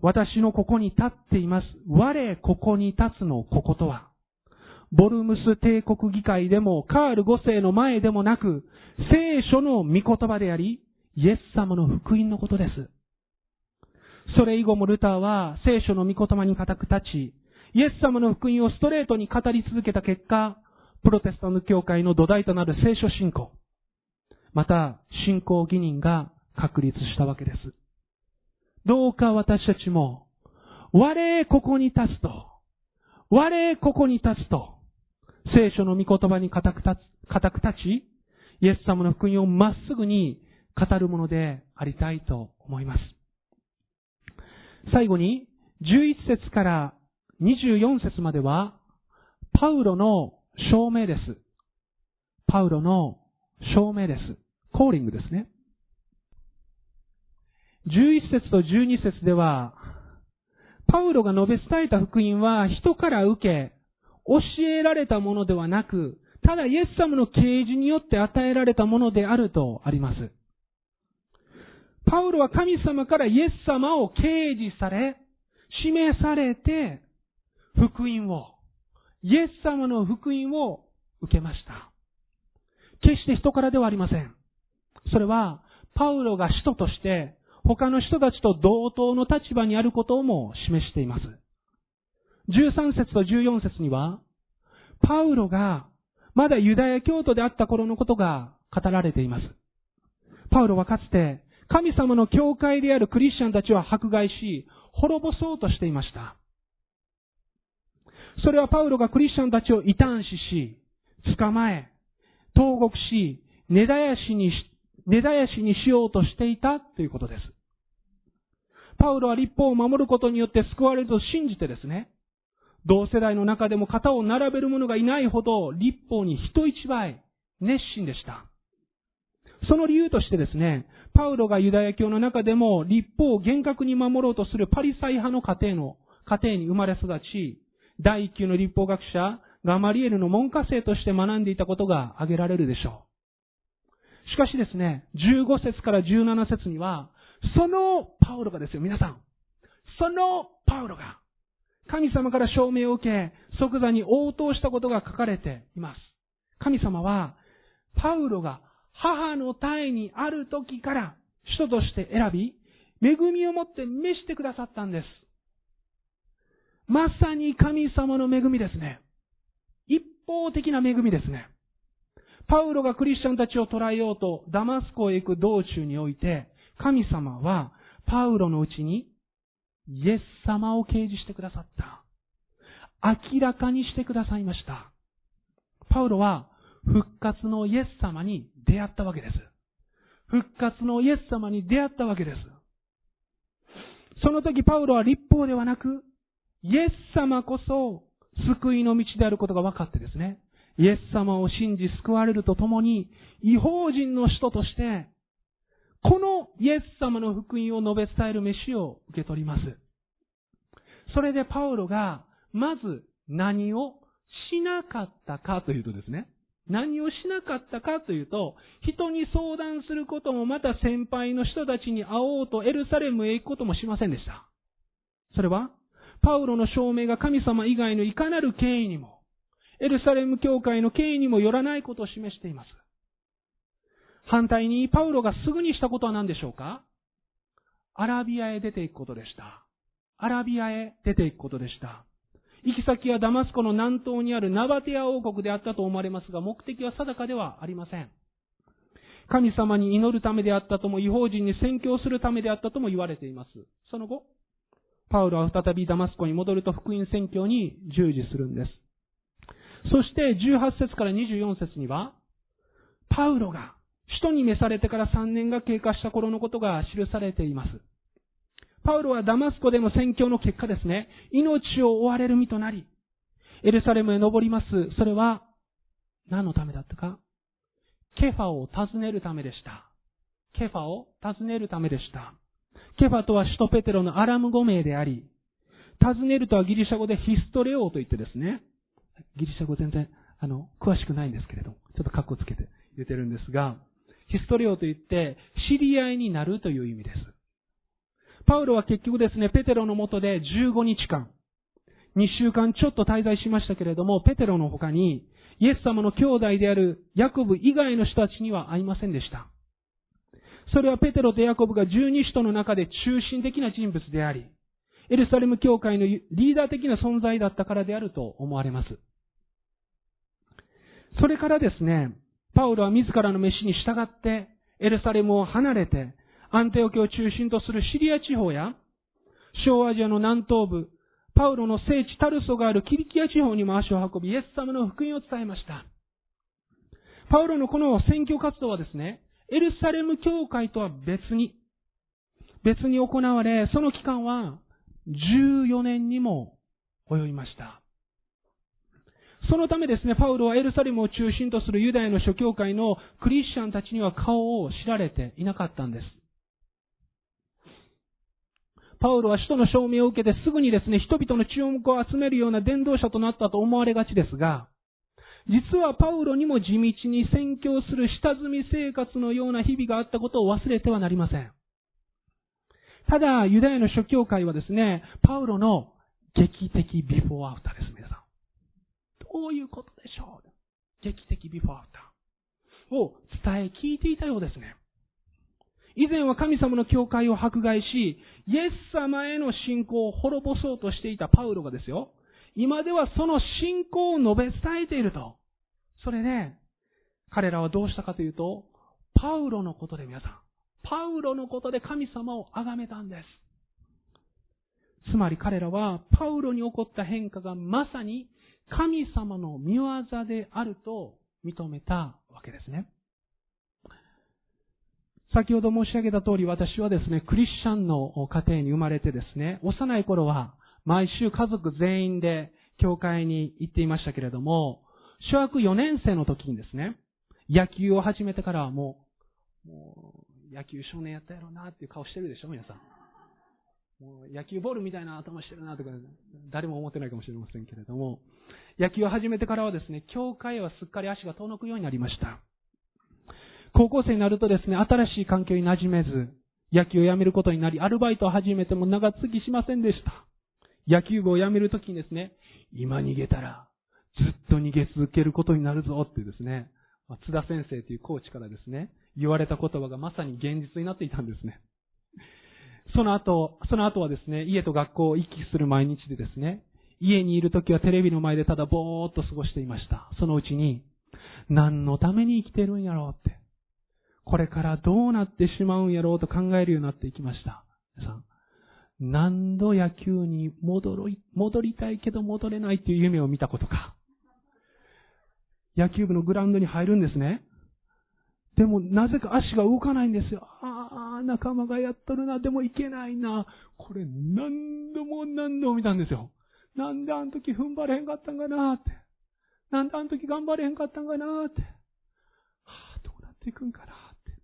[0.00, 1.66] 私のここに立っています。
[1.88, 4.08] 我ここに立つのこことは、
[4.90, 8.64] ボルムス帝国議会でも、カール5世の前でもなく、
[9.10, 10.82] 聖書の御言葉であり、
[11.14, 12.90] イエス様の福音のことです。
[14.36, 17.34] それ以後もルターは聖書の御言葉に固く立ち、
[17.74, 20.58] イエス様の福音をストレートに語り続けた結果、
[21.02, 23.50] プロテスタント教会の土台となる聖書信仰、
[24.52, 27.56] また信仰義人が確立したわけです。
[28.84, 30.26] どうか私たちも、
[30.92, 32.46] 我ここに立つと、
[33.30, 34.74] 我ここに立つと、
[35.54, 38.04] 聖書の御言葉に固く立つ、固く立ち、
[38.60, 40.40] イエス様の福音をまっすぐに
[40.76, 43.00] 語るものでありたいと思います。
[44.92, 45.48] 最後に、
[45.80, 46.94] 11節から
[47.40, 48.76] 24節までは、
[49.52, 50.34] パウロの
[50.70, 51.38] 証明です。
[52.46, 53.18] パウロの
[53.74, 54.20] 証明です。
[54.72, 55.48] コーリングですね。
[57.86, 59.74] 11節と12節では、
[60.86, 63.72] パウロが述べ伝えた福音は人から受け、
[64.26, 70.30] 教えられたものではなく、ただイエス様の啓示によって与えられたものであるとあります。
[72.04, 75.16] パウロは神様からイエス様を啓示され、
[75.82, 77.00] 示されて、
[77.74, 78.48] 福音を、
[79.22, 80.84] イエス様の福音を
[81.22, 81.91] 受けました。
[83.02, 84.34] 決して人からではありません。
[85.12, 85.62] それは、
[85.94, 91.22] パウロが使徒として、他の人たちと同等の立場にあることをも示しています。
[92.48, 94.20] 13節と14節には、
[95.02, 95.86] パウロが
[96.34, 99.42] まだユダヤ教徒であった頃のことが語られています。
[100.50, 106.36] パウロはかつて神様の教会であるクリスチャンたちを迫害し、滅ぼそうとしていました。
[108.44, 110.78] それはパウロがクリスチャンたちを異端視し、
[111.38, 111.91] 捕まえ、
[112.54, 114.54] 投獄し、根絶やしにし、
[115.06, 117.40] 根絶やしにしようとしていたということです。
[118.98, 122.08] パウロは立法を守ることによって救われると信じてですね、
[122.86, 127.22] 同世代の中でも肩を並べる者がいないほど立法に人一倍
[127.60, 128.44] 熱心でした。
[129.68, 137.62] その理由としてですね、パウロがユダヤ教の中でも立法を厳格に守ろうとするパリサイ派の家庭の、家庭に生まれ育ち、
[138.00, 143.04] 第一級の立法学者、ガマリエルの門下生として学んでいたことが挙げられるでしょ
[144.26, 144.30] う。
[144.30, 147.10] しかしですね、15節から17節には、
[147.56, 149.20] そのパウロがですよ、皆さん。
[149.98, 151.18] そのパウロが、
[151.88, 156.00] 神様から証明を受け、即座に応答したことが書かれています。
[156.58, 157.34] 神様は、
[157.96, 158.60] パウロが
[158.92, 161.16] 母の体にある時から
[161.56, 162.54] 人として選び、
[163.02, 165.04] 恵みをもって召してくださったんです。
[166.86, 169.00] まさに神様の恵みですね。
[170.26, 171.48] 方的な恵みですね。
[172.48, 177.72] パウロがクリスチャンたちを捉えようとダマスコへ行く道中において、神様は
[178.06, 179.08] パウロのうちに
[179.88, 182.02] イエス様を掲示してくださった。
[183.32, 184.92] 明らかにしてくださいました。
[185.88, 186.48] パウロは
[186.84, 189.34] 復活のイエス様に出会ったわけです。
[190.26, 192.38] 復活のイエス様に出会ったわけです。
[194.22, 196.04] その時パウロは立法ではなく、
[196.62, 198.04] イエス様こそ
[198.48, 200.38] 救いの道であることが分かってですね、
[200.78, 203.08] イエス様を信じ救われるとともに、
[203.42, 205.06] 違法人の人として、
[206.02, 209.60] このイエス様の福音を述べ伝える飯を受け取ります。
[211.14, 213.94] それでパウロが、まず何を
[214.50, 216.28] しなかったかというとですね、
[216.68, 224.46] 何をしなかったかというと、人に相談することもまた先輩の人たちに会おうとエルサレムへ行くこともしませんでした。
[225.34, 225.70] それは、
[226.22, 229.18] パウロの証明が神様以外のいかなる権威にも、
[229.80, 232.68] エルサレム教会の権威にもよらないことを示しています。
[234.26, 236.84] 反対に、パウロがすぐにしたことは何でしょうか？
[237.94, 239.64] アラビアへ出ていくことでした。
[240.16, 242.04] アラビアへ出ていくことでした。
[242.64, 248.08] 行き先はダマスコの南東にあるナバテア王国であったと思われますが、目的は定かではありません。
[249.28, 253.50] 神様に祈るためであったとも、違法人に宣教するためであったとも言われています。
[253.90, 254.22] その後、
[255.12, 258.70] パウロは再びダマスコに戻ると福音宣教に従事するんです。
[259.90, 262.14] そして18節から24節には、
[263.10, 263.74] パウロが
[264.16, 267.68] 使徒に召されてから3年が経過した頃のことが記されています。
[268.84, 272.86] パウロはダマスコでの宣教の結果ですね、命を追われる身となり、
[273.62, 274.66] エルサレムへ登ります。
[274.96, 275.42] それは、
[276.30, 277.18] 何のためだったか？
[278.16, 279.84] ケファを訪ねるためでした。
[280.54, 282.34] ケファを訪ねるためでした。
[282.98, 285.24] ケファとは首都ペテロのアラム語名であり、
[286.02, 288.62] 訪ねるとはギリシャ語でヒストレオと言ってですね、
[289.36, 290.08] ギリシャ語全然、
[290.40, 293.76] あの、詳しくないんですけれども、ちょっとカッコつけて言ってるんですが、
[294.28, 295.36] ヒストレオと言って、
[295.68, 297.16] 知り合いになるという意味です。
[298.46, 301.30] パウロは結局ですね、ペテロのもとで15日間、
[302.16, 305.24] 2週間ちょっと滞在しましたけれども、ペテロの他に、
[305.60, 309.46] イエス様の兄弟であるヤコブ以外の人たちには会いませんでした。
[310.72, 314.46] それはペテロとヤコブが十二使徒の中で中心的な人物であり、
[315.10, 318.88] エルサレム教会のリーダー的な存在だったからであると思われます。
[321.20, 322.16] それからですね、
[322.54, 324.48] パウロは自らの飯に従って、
[324.78, 326.14] エルサレムを離れて、
[326.50, 328.74] アンテオ家を中心とするシリア地方や、
[329.66, 330.88] 小アジアの南東部、
[331.34, 335.84] パウロの聖地タルソがあるキリキア地方にも足を運び、イエス様の福音を伝えました。
[337.30, 339.20] パウロのこの選挙活動はですね、
[339.52, 341.54] エルサレム教会とは別に、
[342.64, 344.58] 別に行われ、その期間は
[345.06, 346.56] 14年にも
[347.10, 347.82] 及びました。
[349.50, 356.04] そのためですね、パウロはエルサレムを中心とするユダヤの諸教会のクリスチャンたちには顔を知られていなかったんです。
[359.00, 364.68] パウロは使徒の証明を受けてすぐにですね、人々の注目を集めるような伝道者となったと思われがちですが、
[365.48, 371.50] 実はパウロにも地道に宣教する下積み生活のような日々があったことを忘れてはなりません。
[373.08, 375.92] ただ、ユダヤの諸教会はですね、パウロの
[376.34, 378.18] 劇的ビフォーアフターです、皆さん。
[379.32, 380.48] どういうことでしょう？
[381.02, 383.14] 劇的ビフォーアフターを
[383.44, 384.76] 伝え聞いていたようですね。
[385.96, 392.12] 以前は神様の教会を迫害し、イエス様への信仰を滅ぼそうとしていたパウロがですよ、
[392.54, 395.36] 今ではその信仰を述べ伝えていると。
[396.04, 396.52] それで、
[397.30, 398.64] 彼らはどうしたかというと、
[399.14, 400.38] パウロのことで皆さん、
[400.82, 403.16] パウロのことで神様を崇めたんで
[405.06, 405.10] す。
[405.10, 408.28] つまり彼らは、パウロに起こった変化がまさに
[408.68, 409.84] 神様の見業
[410.26, 412.86] であると認めたわけですね。
[415.34, 420.54] 先ほど申し上げた通り私はですね、クリスチャンの家庭に生まれてですね、幼い頃は
[420.84, 424.82] 毎週家族全員で教会に行っていましたけれども、
[425.30, 426.96] 小学4年生の時にですね、
[427.48, 429.06] 野球を始めてからはも
[429.66, 432.76] う、もう野球少年やったやろうなっていう顔してるでしょ、皆さん。
[434.02, 435.90] もう野球ボールみたいな頭してるなとか、
[436.50, 438.18] 誰も思ってないかもしれませんけれども、
[438.78, 442.40] 野球を始めてからはですね、教会はすっかり足が遠のくようになりました。
[443.74, 446.28] 高校生になるとですね、新しい環境に馴染めず、
[446.72, 450.24] 野球を辞めることになり、アルバイトを始めても長続きしませんでした。
[450.88, 452.32] 野球部を辞めるときにですね、
[452.72, 453.68] 今逃げたら、
[454.18, 456.70] ずっと逃げ続けることになるぞってですね、
[457.26, 461.60] 津田先生というコーチからですね、言われた言葉がまさに現実になっていたんですね。
[462.94, 466.64] その後、その後はですね、家と学校を行き来する毎日でですね、
[467.00, 470.08] 家にいるときはテレビの前でただぼーっと過ごしていました。
[470.18, 470.82] そのうちに、
[471.48, 473.38] 何のために生きてるんやろうって。
[474.24, 477.64] これからどうなってしまうんやろうと考えるようになっていきました。
[477.96, 478.24] 皆さん。
[479.02, 483.96] 何度野球に戻り、戻りたいけど戻れないっていう夢を見たことか。
[485.76, 487.42] 野球部のグラウンドに入るんですね。
[488.56, 490.46] でも、なぜか足が動かないんですよ。
[490.60, 493.46] ああ、仲間がやっとるな、でもいけないな。
[493.76, 496.30] これ何度も何度も見たんですよ。
[496.76, 498.92] なんであの時踏ん張れへんかったんかなーって。
[499.70, 501.62] なんであの時頑張れへんかったんかなーって。
[501.62, 501.68] は
[502.96, 503.90] あ、どうなっていくんかなーっ
[504.26, 504.42] て。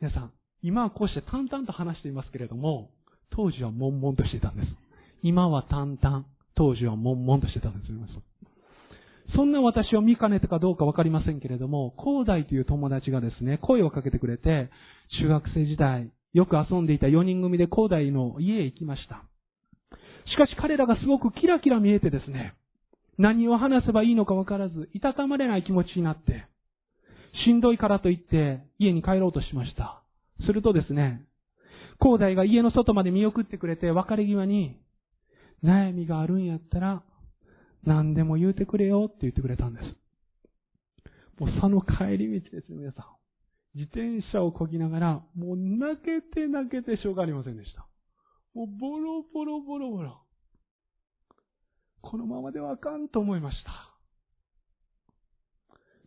[0.00, 2.90] 皆さん、今はこうして淡々と話していますけれども、
[3.30, 4.68] 当時は悶々としてたんです。
[5.22, 7.92] 今は淡々、当時は悶々としてたんです。
[9.36, 14.70] そんな私を見かねたかどうかわかりませんけれども、広大という友達がですね、声をかけてくれて、
[15.20, 19.22] 中学生時代、よく遊んでいた4人組で広大の家へ行きました。
[20.30, 22.54] しかし彼らがすごくキラキラ見えてですね、
[23.18, 26.46] 何を話せばいいのかわからず、いたたまれない気持ちになって、
[27.44, 30.02] しんどいからと言って家に帰ろうとしました。
[30.46, 31.22] するとですね、
[32.00, 34.76] 広大が家の外まで見送ってくれて別れ際に、
[35.64, 37.02] 悩みがあるんやったら、
[37.84, 39.84] 何でも言うてくれよって言ってくれたんです。
[41.40, 43.04] もうその帰り道ですね、皆さん。
[43.74, 47.86] 自転車をこぎながら、もう泣けて泣けてしょうがありませんでした。
[48.54, 50.18] もうボロボロボロボロ。
[52.00, 53.88] このままではあかんと思いました。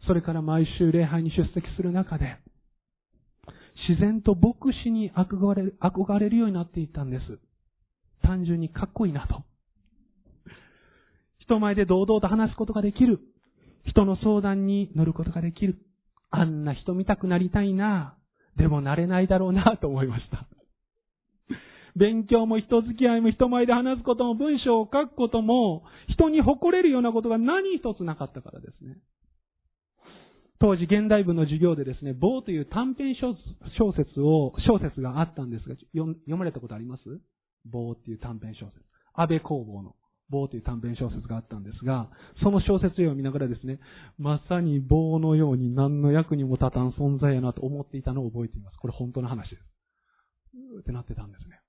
[0.08, 2.38] それから毎週礼拝に出席する中で、
[3.88, 7.40] 自然と牧師に憧れる憧れるようになっていったんです。
[8.22, 9.44] 単純にかっこいいなと。
[11.40, 13.20] 人前で堂々と話すことができる。
[13.86, 15.80] 人の相談に乗ることができる。
[16.30, 18.16] あんな人見たくなりたいな。
[18.58, 20.48] でもなれないだろうなと思いました。
[21.96, 28.98] 勉強も人付き合いも人前で話すことも文章を書くことも人に誇れるようなことが何一つなかったからですね。
[30.62, 33.34] 当時現代文の授業でですね、棒という短編小
[33.94, 37.02] 説を、小説があったんですが、読まれたことあります？
[37.66, 38.80] 棒っていう短編小説。
[39.14, 39.96] 安倍工房の
[40.30, 42.10] 棒という短編小説があったんですが、
[42.44, 43.80] その小説を見ながらですね、
[44.18, 48.78] まさに棒のように何の役にも立たん存在やなと思っていたのを覚えています。
[48.78, 49.64] これ本当の話です。
[50.76, 51.60] うーってなってたんですね。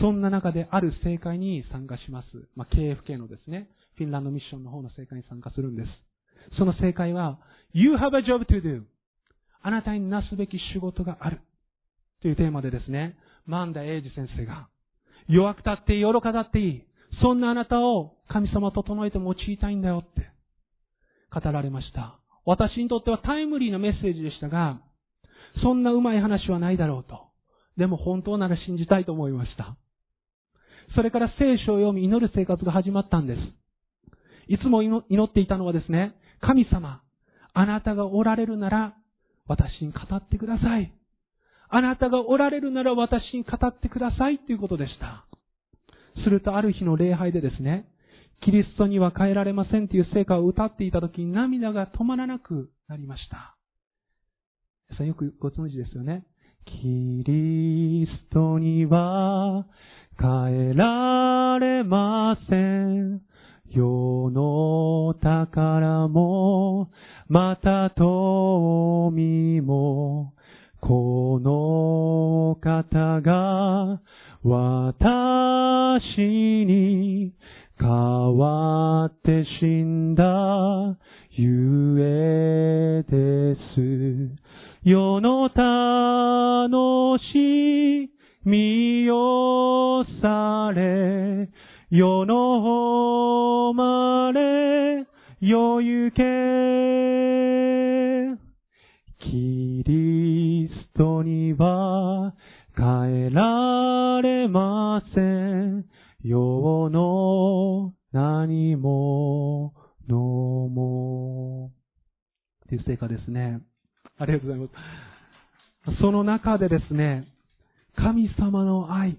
[0.00, 2.26] そんな中である政会に参加します。
[2.54, 5.88] まあ、KFK のですね、フィンランドミッションの方の政会に参加するんです。
[6.58, 7.38] その正解は、
[7.72, 8.82] You have a job to do.
[9.62, 11.40] あなたになすべき仕事がある。
[12.22, 13.16] というテーマでですね、
[13.46, 14.68] マンダエイジ先生が、
[15.28, 16.84] 弱くたっていい、愚かだっていい。
[17.22, 20.30] そんなあなたを神様整えて用いたいんだよって
[21.32, 22.18] 語られました。
[22.44, 24.80] 私にとってはタイムリーなメッセージでしたが、
[25.62, 27.30] そんなうまい話はないだろうと。
[27.76, 29.76] でも本当なら信じたいと思いました。
[30.94, 33.40] それから聖書を読み祈る生活が始まったんです。
[34.48, 37.02] いつも祈っていたのはですね、神様、
[37.52, 38.94] あなたがおられるなら、
[39.46, 40.92] 私に語ってください。
[41.68, 45.24] あなたがおられるなら私に語ってくださいということでした。
[46.24, 47.88] するとある日の礼拝でですね、
[48.42, 53.56] キリストには変えられませんという聖歌を歌っていた時に涙が止まらなくなりました。
[54.88, 56.24] 皆さよくご存知ですよね。
[56.66, 59.66] キリストには
[60.18, 63.22] 変えられません。
[63.72, 66.90] 世の宝も、
[67.28, 70.32] また富も、
[70.80, 74.00] この方が
[74.42, 76.32] 私
[76.64, 77.32] に
[77.78, 80.98] 変わって死んだ
[81.30, 84.40] ゆえです。
[84.82, 88.10] 世の楽し
[88.44, 91.48] みをされ、
[91.92, 95.06] 世の誉れ
[95.40, 96.22] よゆけ。
[99.18, 102.32] キリストには
[102.76, 105.84] 変えられません。
[106.22, 109.74] 世の何も
[110.08, 111.72] のも。
[112.68, 113.62] という聖歌ですね。
[114.16, 114.68] ありがとうございま
[115.96, 116.00] す。
[116.00, 117.26] その中でですね、
[117.96, 119.18] 神様の愛、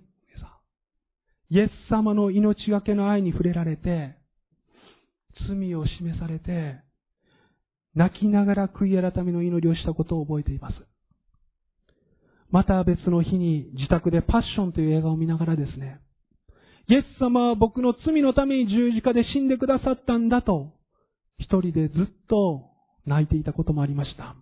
[1.51, 4.15] イエス様の命がけの愛に触れられて、
[5.49, 6.79] 罪を示されて、
[7.93, 10.75] 泣きながら悔い改めの祈りをしたことを覚えています。
[12.51, 15.99] また別の日に自宅でパッションという映画を見ながらですね、
[16.87, 20.71] イエス様は僕の罪のために十字架で死んでくださったんだと、
[21.37, 22.69] 一人でずっと
[23.05, 24.37] 泣いていたこともありました。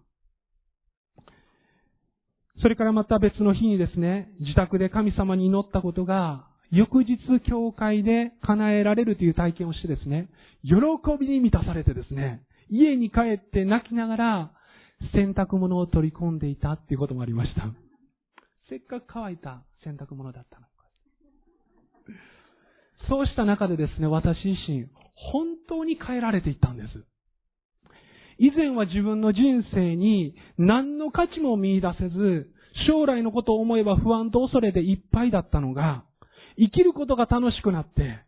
[2.62, 7.18] それからまた別の日にですね、自宅で神様に祈ったことが、翌日
[7.48, 10.30] 教会で叶えられるという体験をしてですね、
[10.64, 10.76] 喜
[11.20, 14.52] びに満たされてですね、家に帰って泣きながら
[15.14, 17.64] 洗濯物を取り込んでいたっていうこともありました。
[18.70, 20.66] せっかく乾いた洗濯物だったの。
[23.10, 26.90] そうした中でですね、私自身、本当に変えられていったんです。
[28.38, 29.42] 以前は自分の人
[29.74, 32.52] 生に何の価値も見出せず、
[32.88, 36.06] 将来のことを思えば不安と恐れでいっぱいだったのが、
[36.60, 38.20] 生きることが楽しくなって、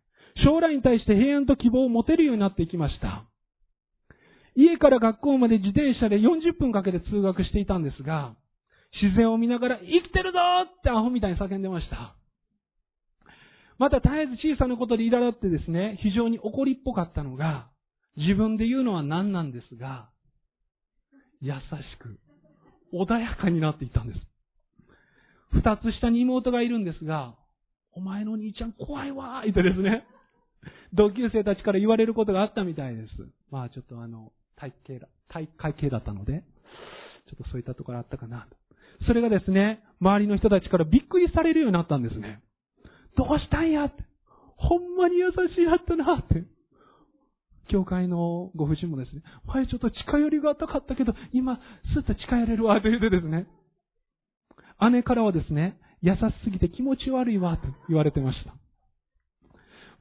[0.46, 3.26] 将来に対して平安と希望を持てるようになっていきました。
[4.56, 8.36] 家から学校まで自転車で40分かけて通学していたんですが、
[9.02, 12.16] 自然を見ながら生きてるぞってアホみたいに叫んでました。
[13.78, 17.70] また絶えず小さなことで苛立ってですね、非常に怒りっぽかったのが、
[18.18, 20.10] 自分で言うのは何なんですが、
[21.42, 21.60] 優し
[22.00, 22.20] く、
[22.94, 24.20] 穏やかになっていたんです。
[25.54, 27.36] 二つ下に妹がいるんですが、
[27.94, 30.06] お前の兄ちゃん怖いわー言ってですね、
[30.94, 33.10] 同級生たちから言われることがあったみたいです。
[33.50, 36.44] まあちょっとあの、体型だ、体会系だったので、
[37.28, 38.56] ちょっとそういったところあったかなと。
[39.08, 42.42] それがですね、周りの人たちからびっくりされるようになったんですね。
[43.18, 44.04] どうしたんやって。
[44.56, 46.46] ほんまに優しいやったなって。
[47.70, 51.60] 教会のご婦人もですね、前ちょっと近寄りがたかったけど、今、
[51.96, 53.48] スッと近寄れるわ、と言ってですね。
[54.92, 58.54] 姉からはですね、優しすぎて気持ち悪いわ、と言われてました。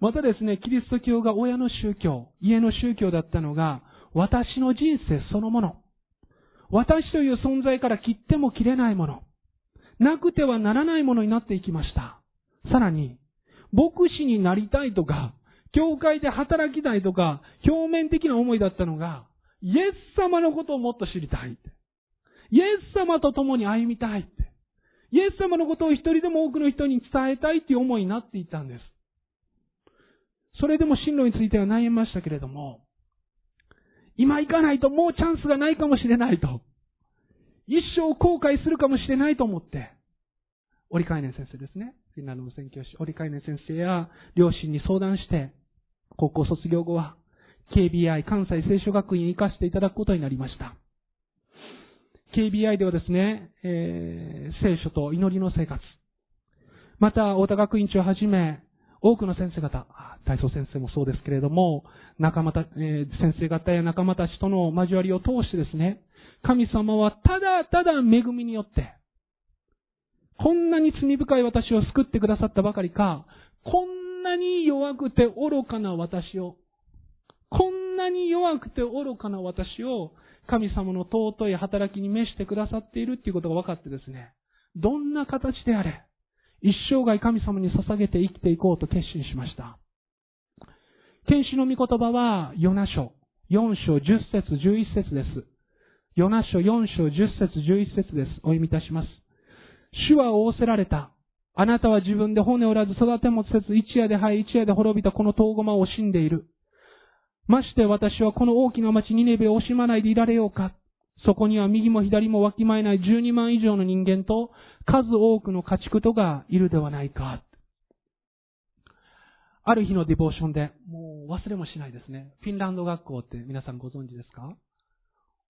[0.00, 3.82] またですね、キリスト教が親の宗教、家の宗教だったのが、
[4.14, 5.76] 私の人生そのもの。
[6.70, 9.22] 私という存在から切っても切れないもの。
[9.98, 12.20] なくてはならないものになっていきました。
[12.72, 13.18] さらに、
[13.72, 15.34] 牧師になりたいとか、
[15.72, 19.26] 教会で働きたいとか、表面的な思いだったのが、
[19.62, 21.58] イエス様のことをもっと知りたい。
[22.50, 22.62] イエ
[22.94, 24.26] ス様と共に歩みたい。
[25.12, 28.80] イエス様のことを一人でも多くの人に伝えたいっていう思いになっていたんです。
[30.60, 32.80] それでも進路については悩みましたけれども、
[34.16, 36.60] 今行かないともうチャンスがないかもしれないと。
[37.66, 39.90] 一生後悔するかもしれないと思って、
[40.90, 41.94] 折海年先生ですね。
[42.14, 45.52] フィンランドの宣教師、折海年先生や両親に相談して、
[46.16, 47.14] 高校卒業後は
[47.74, 50.74] KBI 関西聖書学院に行かせていただくことになりました。
[52.34, 55.80] KBI ではですね、えー、聖書と祈りの生活。
[56.98, 58.60] また、大田学院長をはじめ、
[59.00, 59.86] 多くの先生方、
[60.26, 61.84] 体操先生もそうですけれども、
[62.18, 66.02] 仲間た、えー、先生方や仲間たちとの交わりを通してですね、
[66.42, 68.94] 神様はただただ恵みによって、
[70.38, 73.26] こんなに罪深い私を救ってくださったばかりか、
[73.64, 76.56] こんなに弱くて愚かな私を、
[77.48, 80.12] こんなに弱くて愚かな私を、
[80.48, 84.32] 神様の尊い働きに召してくださっているっていうことが分かってですね、
[84.76, 86.04] どんな形であれ、
[86.62, 89.78] 一生涯神様に捧げて生きていこうと決心しました。
[91.28, 93.12] 天使の御言葉は、ヨナ書、
[93.50, 94.00] 4章10
[94.32, 95.44] 節11節です。
[96.16, 98.30] ヨナ書4章10節11節です。
[98.42, 99.08] お読みいたします。
[100.10, 101.12] 主は仰せられた。
[101.54, 106.49] あなたは自分で骨折らず育てもせず、一夜で生え、一夜で滅びたこの遠駒を惜しんでいる。
[107.46, 110.72] まして私はこの大きな町ニネベを惜しまないでいられようか。
[111.26, 114.50] そこには右も左もわきまえない12万以上の人間と
[114.86, 117.42] 数多くの家畜とがいるではないか。
[119.62, 122.32] ある日のディボーションで、もう忘れもしないですね。
[122.40, 124.56] フィンランド学校って皆さんご存知ですか？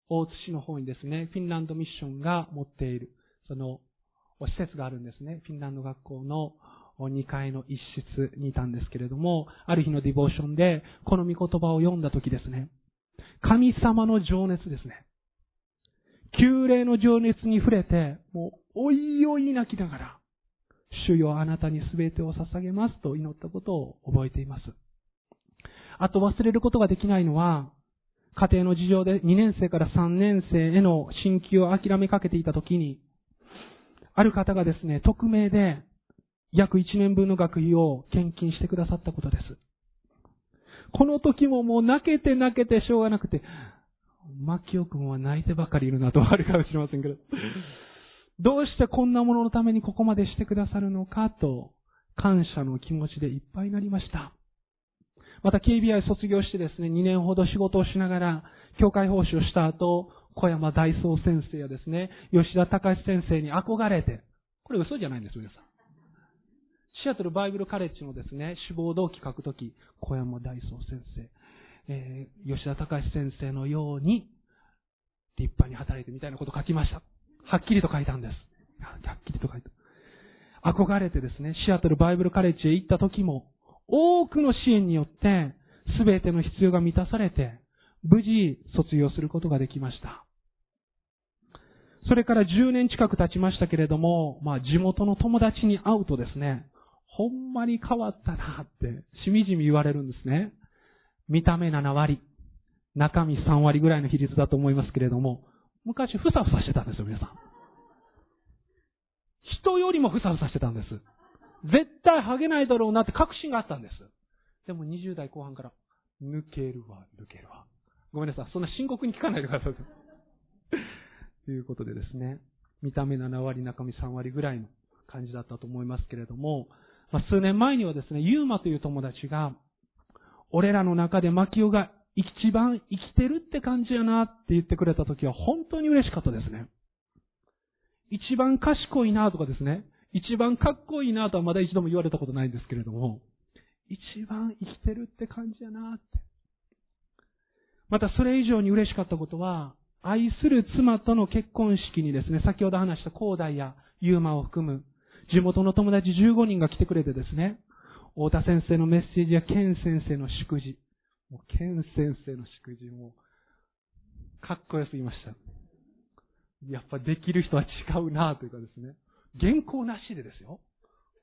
[0.08, 3.12] 大津市の方にですね、フィンランドミッションが持っている、
[3.46, 3.80] その、
[4.40, 5.40] 施設があるんですね。
[5.46, 6.54] フィンランド学校の
[7.08, 7.78] 2階の一
[8.16, 12.68] 室にいたんですけれども、ある日のディボーションで、この御言葉を読んだ時ですね、
[13.42, 15.04] 神様の情熱ですね。
[16.38, 20.18] 旧霊の情熱に触れて、もう、おいおい泣きながら、
[21.06, 24.62] 主よあなたに全てを捧げますと祈ったことを覚えています。
[25.98, 27.70] あと忘れることができないのは、
[28.34, 33.00] 家庭の事情で2年生から3年生への進級を諦めかけていたときに、
[34.14, 35.82] ある方がですね、匿名で
[36.52, 39.42] 約1年分の学費を献金してくださったことです。
[40.92, 43.42] この時ももう泣けて泣けてしょうがなくて、
[44.44, 47.14] 牧尾君は泣いてばかりいるなとあるかもしれませんけど、
[48.40, 51.72] どうしてこんなもののためにここまでしてくださるのかと、
[52.16, 54.32] 感謝の気持ちでいっぱいになりました。
[55.42, 58.44] また KBI 卒業してですね、2年ほど仕事をしながら、
[58.78, 64.20] 教会奉仕をした後、小山大宗先生やですね、吉田隆先生に憧れて、
[64.64, 65.69] これ嘘じゃないんですよ、皆さん。
[67.02, 71.30] シアトルバイブルカレッジのですね、志望動機書くとき、小山大宗先生、
[71.88, 74.28] えー、吉田隆先生のように、
[75.38, 77.02] 立派に働いてみたいなこと書きました。
[77.44, 78.34] はっきりと書いたんです。
[78.84, 79.70] はっきりと書いた。
[80.70, 83.46] 憧れてですね、シアトルバイブルカレッジへ行った時も、
[83.88, 85.54] 多くの支援によって、
[85.98, 87.58] すべての必要が満たされて、
[88.02, 90.26] 無事卒業することができました。
[92.08, 96.66] それから10年近く経ちましたけれども、まあ地元の友達に会うとですね、
[97.16, 100.52] ほんまに変わったなって、しみじみ言われるんですね。
[101.28, 102.20] 見た目7割、
[102.94, 105.44] 中身3割ぐらいの比率だと思いますけれども、
[105.84, 107.30] 昔ふさふさしてたんですよ、皆さん。
[109.62, 110.88] 人よりもふさふさしてたんです。
[111.64, 113.94] 絶対ハゲないだろうなって確信があったんです。
[114.66, 115.72] でも20代後半から、
[116.22, 117.64] 抜けるわ、抜けるわ。
[118.12, 118.50] ごめんなさい。
[118.52, 119.74] そんな深刻に聞かないでください。
[121.44, 122.40] ということでですね、
[122.82, 124.68] 見た目7割、中身3割ぐらいの
[125.06, 126.68] 感じだったと思いますけれども、
[127.12, 129.52] まあ、数年前にはですね、ユーマという友達が、
[130.52, 136.66] 俺らの中でマキオが一番生きてるって感じやなって言ってくれた時は本当に嬉しかったですね。
[138.10, 143.20] 一番賢いなとかですね、一番かっこいいなとはまだ一度も言われたことないんですけれども、
[143.88, 146.04] 一番生きてるって感じやなって。
[147.88, 154.84] またそれ以上に嬉しかったことは、愛する妻との結婚式にですね、先ほど話した広大やユーマを含む
[155.32, 157.58] 地元の友達15人が来てくれてですね、
[158.14, 160.78] 太田先生のメッセージやケン先生の祝辞、
[161.30, 163.14] もうケン先生の祝辞も、
[164.40, 165.30] かっこよすぎました。
[166.68, 167.66] やっぱできる人は違
[168.00, 168.94] うなというかですね。
[169.38, 170.60] 原稿なしでですよ。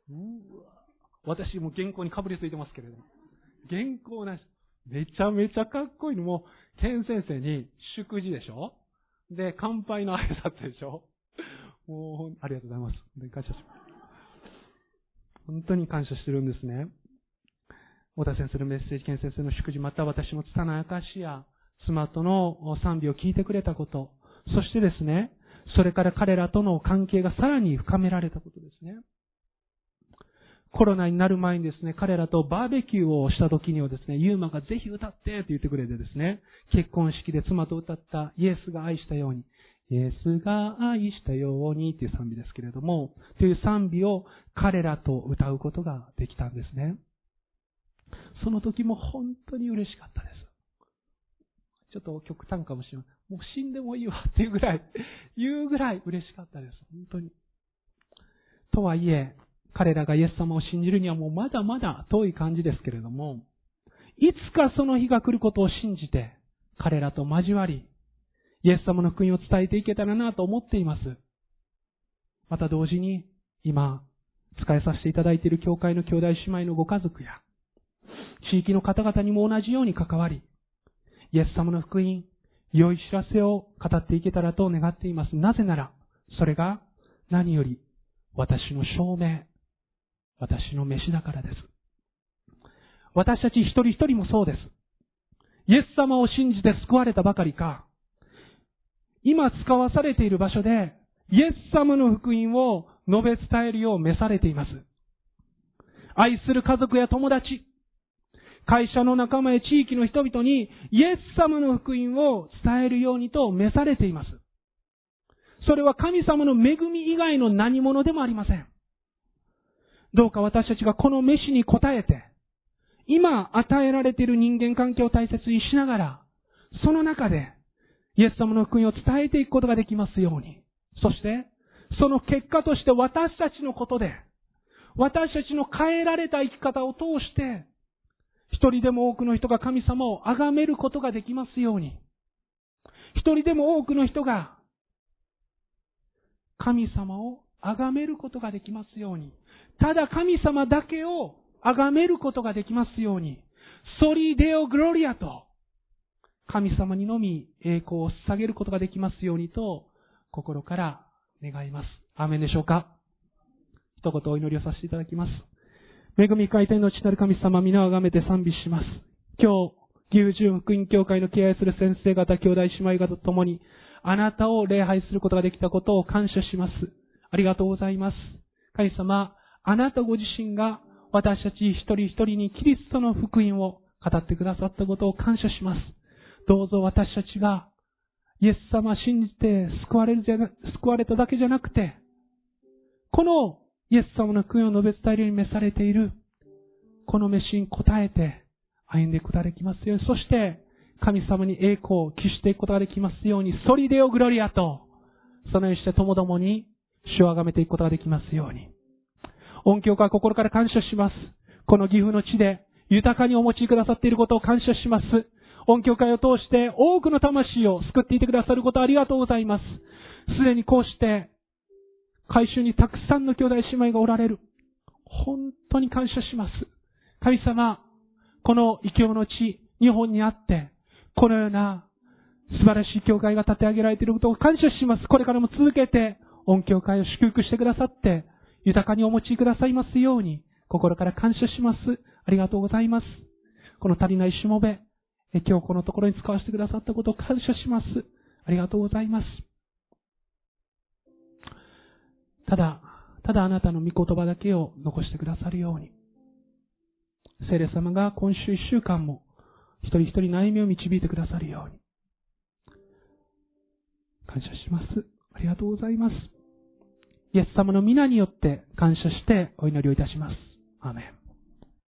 [0.09, 0.13] う
[0.59, 3.03] わ私も原稿にかぶりついてますけれども。
[3.69, 4.41] 原稿なし。
[4.89, 6.23] めちゃめちゃかっこいいの。
[6.23, 6.45] も、
[6.79, 8.73] ケン先生に祝辞でしょ
[9.29, 11.03] で、乾杯の挨拶でしょ
[11.87, 13.29] もう、ありがとうございます。
[13.29, 13.76] 感謝します。
[15.47, 16.87] 本当に感謝してるんですね。
[18.17, 21.45] 小田先生のメッセージ、ケン先生の祝辞、また私の拙い証や、
[21.85, 24.11] 妻との賛美を聞いてくれたこと、
[24.53, 25.31] そしてですね、
[25.75, 28.95] それから彼らとの関係がさらに深められたことですね。
[30.71, 36.41] コロナになる前にですね、彼らとバーベキューをした時にはですね、ユーマがぜひ歌ってって言ってくれてですね、
[36.71, 39.43] 結婚式で妻と歌ったイエスが愛したように、
[39.89, 46.97] イエスが愛したようにっていう賛美ですけれども、という賛美を彼らと歌うことができたんですね。
[48.43, 50.47] その時も本当に嬉しかったです。
[51.93, 53.07] ちょっと極端かもしれない。
[53.29, 54.81] もう死んでもいいわっていうぐらい、
[55.37, 56.73] 言うぐらい嬉しかったです。
[56.91, 57.31] 本当に。
[58.71, 59.35] とはいえ、
[59.73, 63.45] 彼らがイエス様を信じるにはもうまだまだ遠い感じですけれども、
[64.17, 66.33] いつかその日が来ることを信じて、
[66.77, 67.87] 彼らと交わり、
[68.63, 71.17] イエス様の福音を伝えていけたらなと思っています。
[72.49, 73.25] また同時に、
[73.63, 74.03] 今、
[74.61, 77.41] 使えさせていただいている教会の兄弟姉妹のご家族や、
[78.51, 80.41] 地域の方々にも同じように関わり、
[81.31, 82.23] イエス様の福音、
[82.71, 85.35] 良い知らせを語っていけたらと願っています。
[85.35, 85.91] なぜなら、
[86.37, 86.81] それが
[87.29, 87.79] 何より
[88.35, 89.41] 私の証明、
[90.39, 91.55] 私の飯だからです。
[93.13, 94.57] 私たち一人一人もそうです。
[95.67, 97.86] イエス様を信じて救われたばかりか、
[99.27, 100.93] 今使わされている場所で、
[101.29, 104.69] イエス様の福音を述べ伝えるよう召されています。
[106.15, 107.65] 愛する家族や友達、
[108.65, 114.29] 会社の仲間や地域の人々にイエス様の福音を伝えるようにと召されています。
[115.67, 118.65] それは神様の恵み以外の何者でもありません。
[120.13, 122.23] どうか私たちがこの飯に応えて、
[123.07, 126.21] 今与えられている人間関係を大切にしながら、
[126.85, 127.56] その中で
[128.17, 130.59] イエス様の福音を伝えていくことができますように。
[131.01, 131.45] そして、
[131.99, 134.11] その結果として私たちのことで、
[134.95, 137.65] 私たちの変えられた生き方を通して、
[138.51, 141.99] 一人でも多くの人が神様を崇めることができますように。
[143.15, 144.57] 一人でも多くの人が
[146.57, 149.31] 神様を崇めることができますように。
[149.79, 153.39] ただ神様だけを崇めることができますように。
[153.99, 155.46] ソリデオグロリアと
[156.47, 159.85] 神様にのみ栄光を捧げることができますようにと
[160.31, 161.05] 心から
[161.43, 161.85] 願います。
[162.15, 162.87] アーメンでしょうか？
[163.97, 165.29] 一言お祈りをさせていただきます。
[166.19, 168.85] 恵み回転の地なる神様、皆をあがめて賛美します。
[169.39, 173.61] 今日、牛順福音協会の敬愛する先生方、兄弟姉妹方と共に、
[174.01, 176.71] あなたを礼拝することができたことを感謝します。
[177.29, 178.15] ありがとうございます。
[178.73, 180.79] 神様、あなたご自身が
[181.11, 185.96] 私たち一人一人にキリストの福音を語ってくださったことを感謝します。
[186.47, 187.67] どうぞ私たちが
[188.39, 191.95] イエス様を信じて救われるじゃな、救われただけじゃなくて、
[193.11, 196.11] このイエス様の供養を述べ伝えるように召されている、
[197.07, 198.45] この飯に応えて
[198.85, 200.63] 歩んでいくことができますように、そして
[201.01, 204.81] 神様に栄光を期していくことができますように、ソリデオグロリアと、
[205.51, 206.67] そのようにして共々に
[207.19, 208.69] 主をあがめていくことができますように。
[209.65, 211.13] 音響家心から感謝します。
[211.65, 215.05] この岐阜の地で豊かにお持ちくださっていることを感謝します。
[215.67, 219.63] 音響会を通して多くの魂を救っていてくださることありがとうございます。
[220.37, 221.29] すでにこうして、
[222.29, 224.39] 回収にたくさんの兄弟姉妹がおられる。
[225.05, 226.51] 本当に感謝します。
[227.21, 227.79] 神様、
[228.43, 230.69] この異教の地、日本にあって、
[231.15, 231.85] このような
[232.51, 235.07] 素晴らしい教会が立て上げられていることを感謝します。
[235.07, 238.23] これからも続けて、音響会を祝福してくださって、
[238.63, 241.77] 豊かにお持ちくださいますように、心から感謝します。
[242.25, 243.05] ありがとうございます。
[243.79, 244.79] この足りないしもべ、
[245.33, 247.85] 今日このところに使わせてくださったことを感謝します。
[248.45, 249.25] ありがとうございます。
[252.47, 252.81] ただ、
[253.23, 255.91] ただあなたの御言葉だけを残してくださるように。
[257.49, 259.21] 聖霊様が今週一週間も
[259.83, 261.79] 一人一人悩みを導いてくださるように。
[264.25, 264.85] 感謝します。
[265.33, 266.13] ありがとうございます。
[267.33, 270.35] イエス様の皆によって感謝してお祈りをいたします。
[270.81, 271.16] アメン。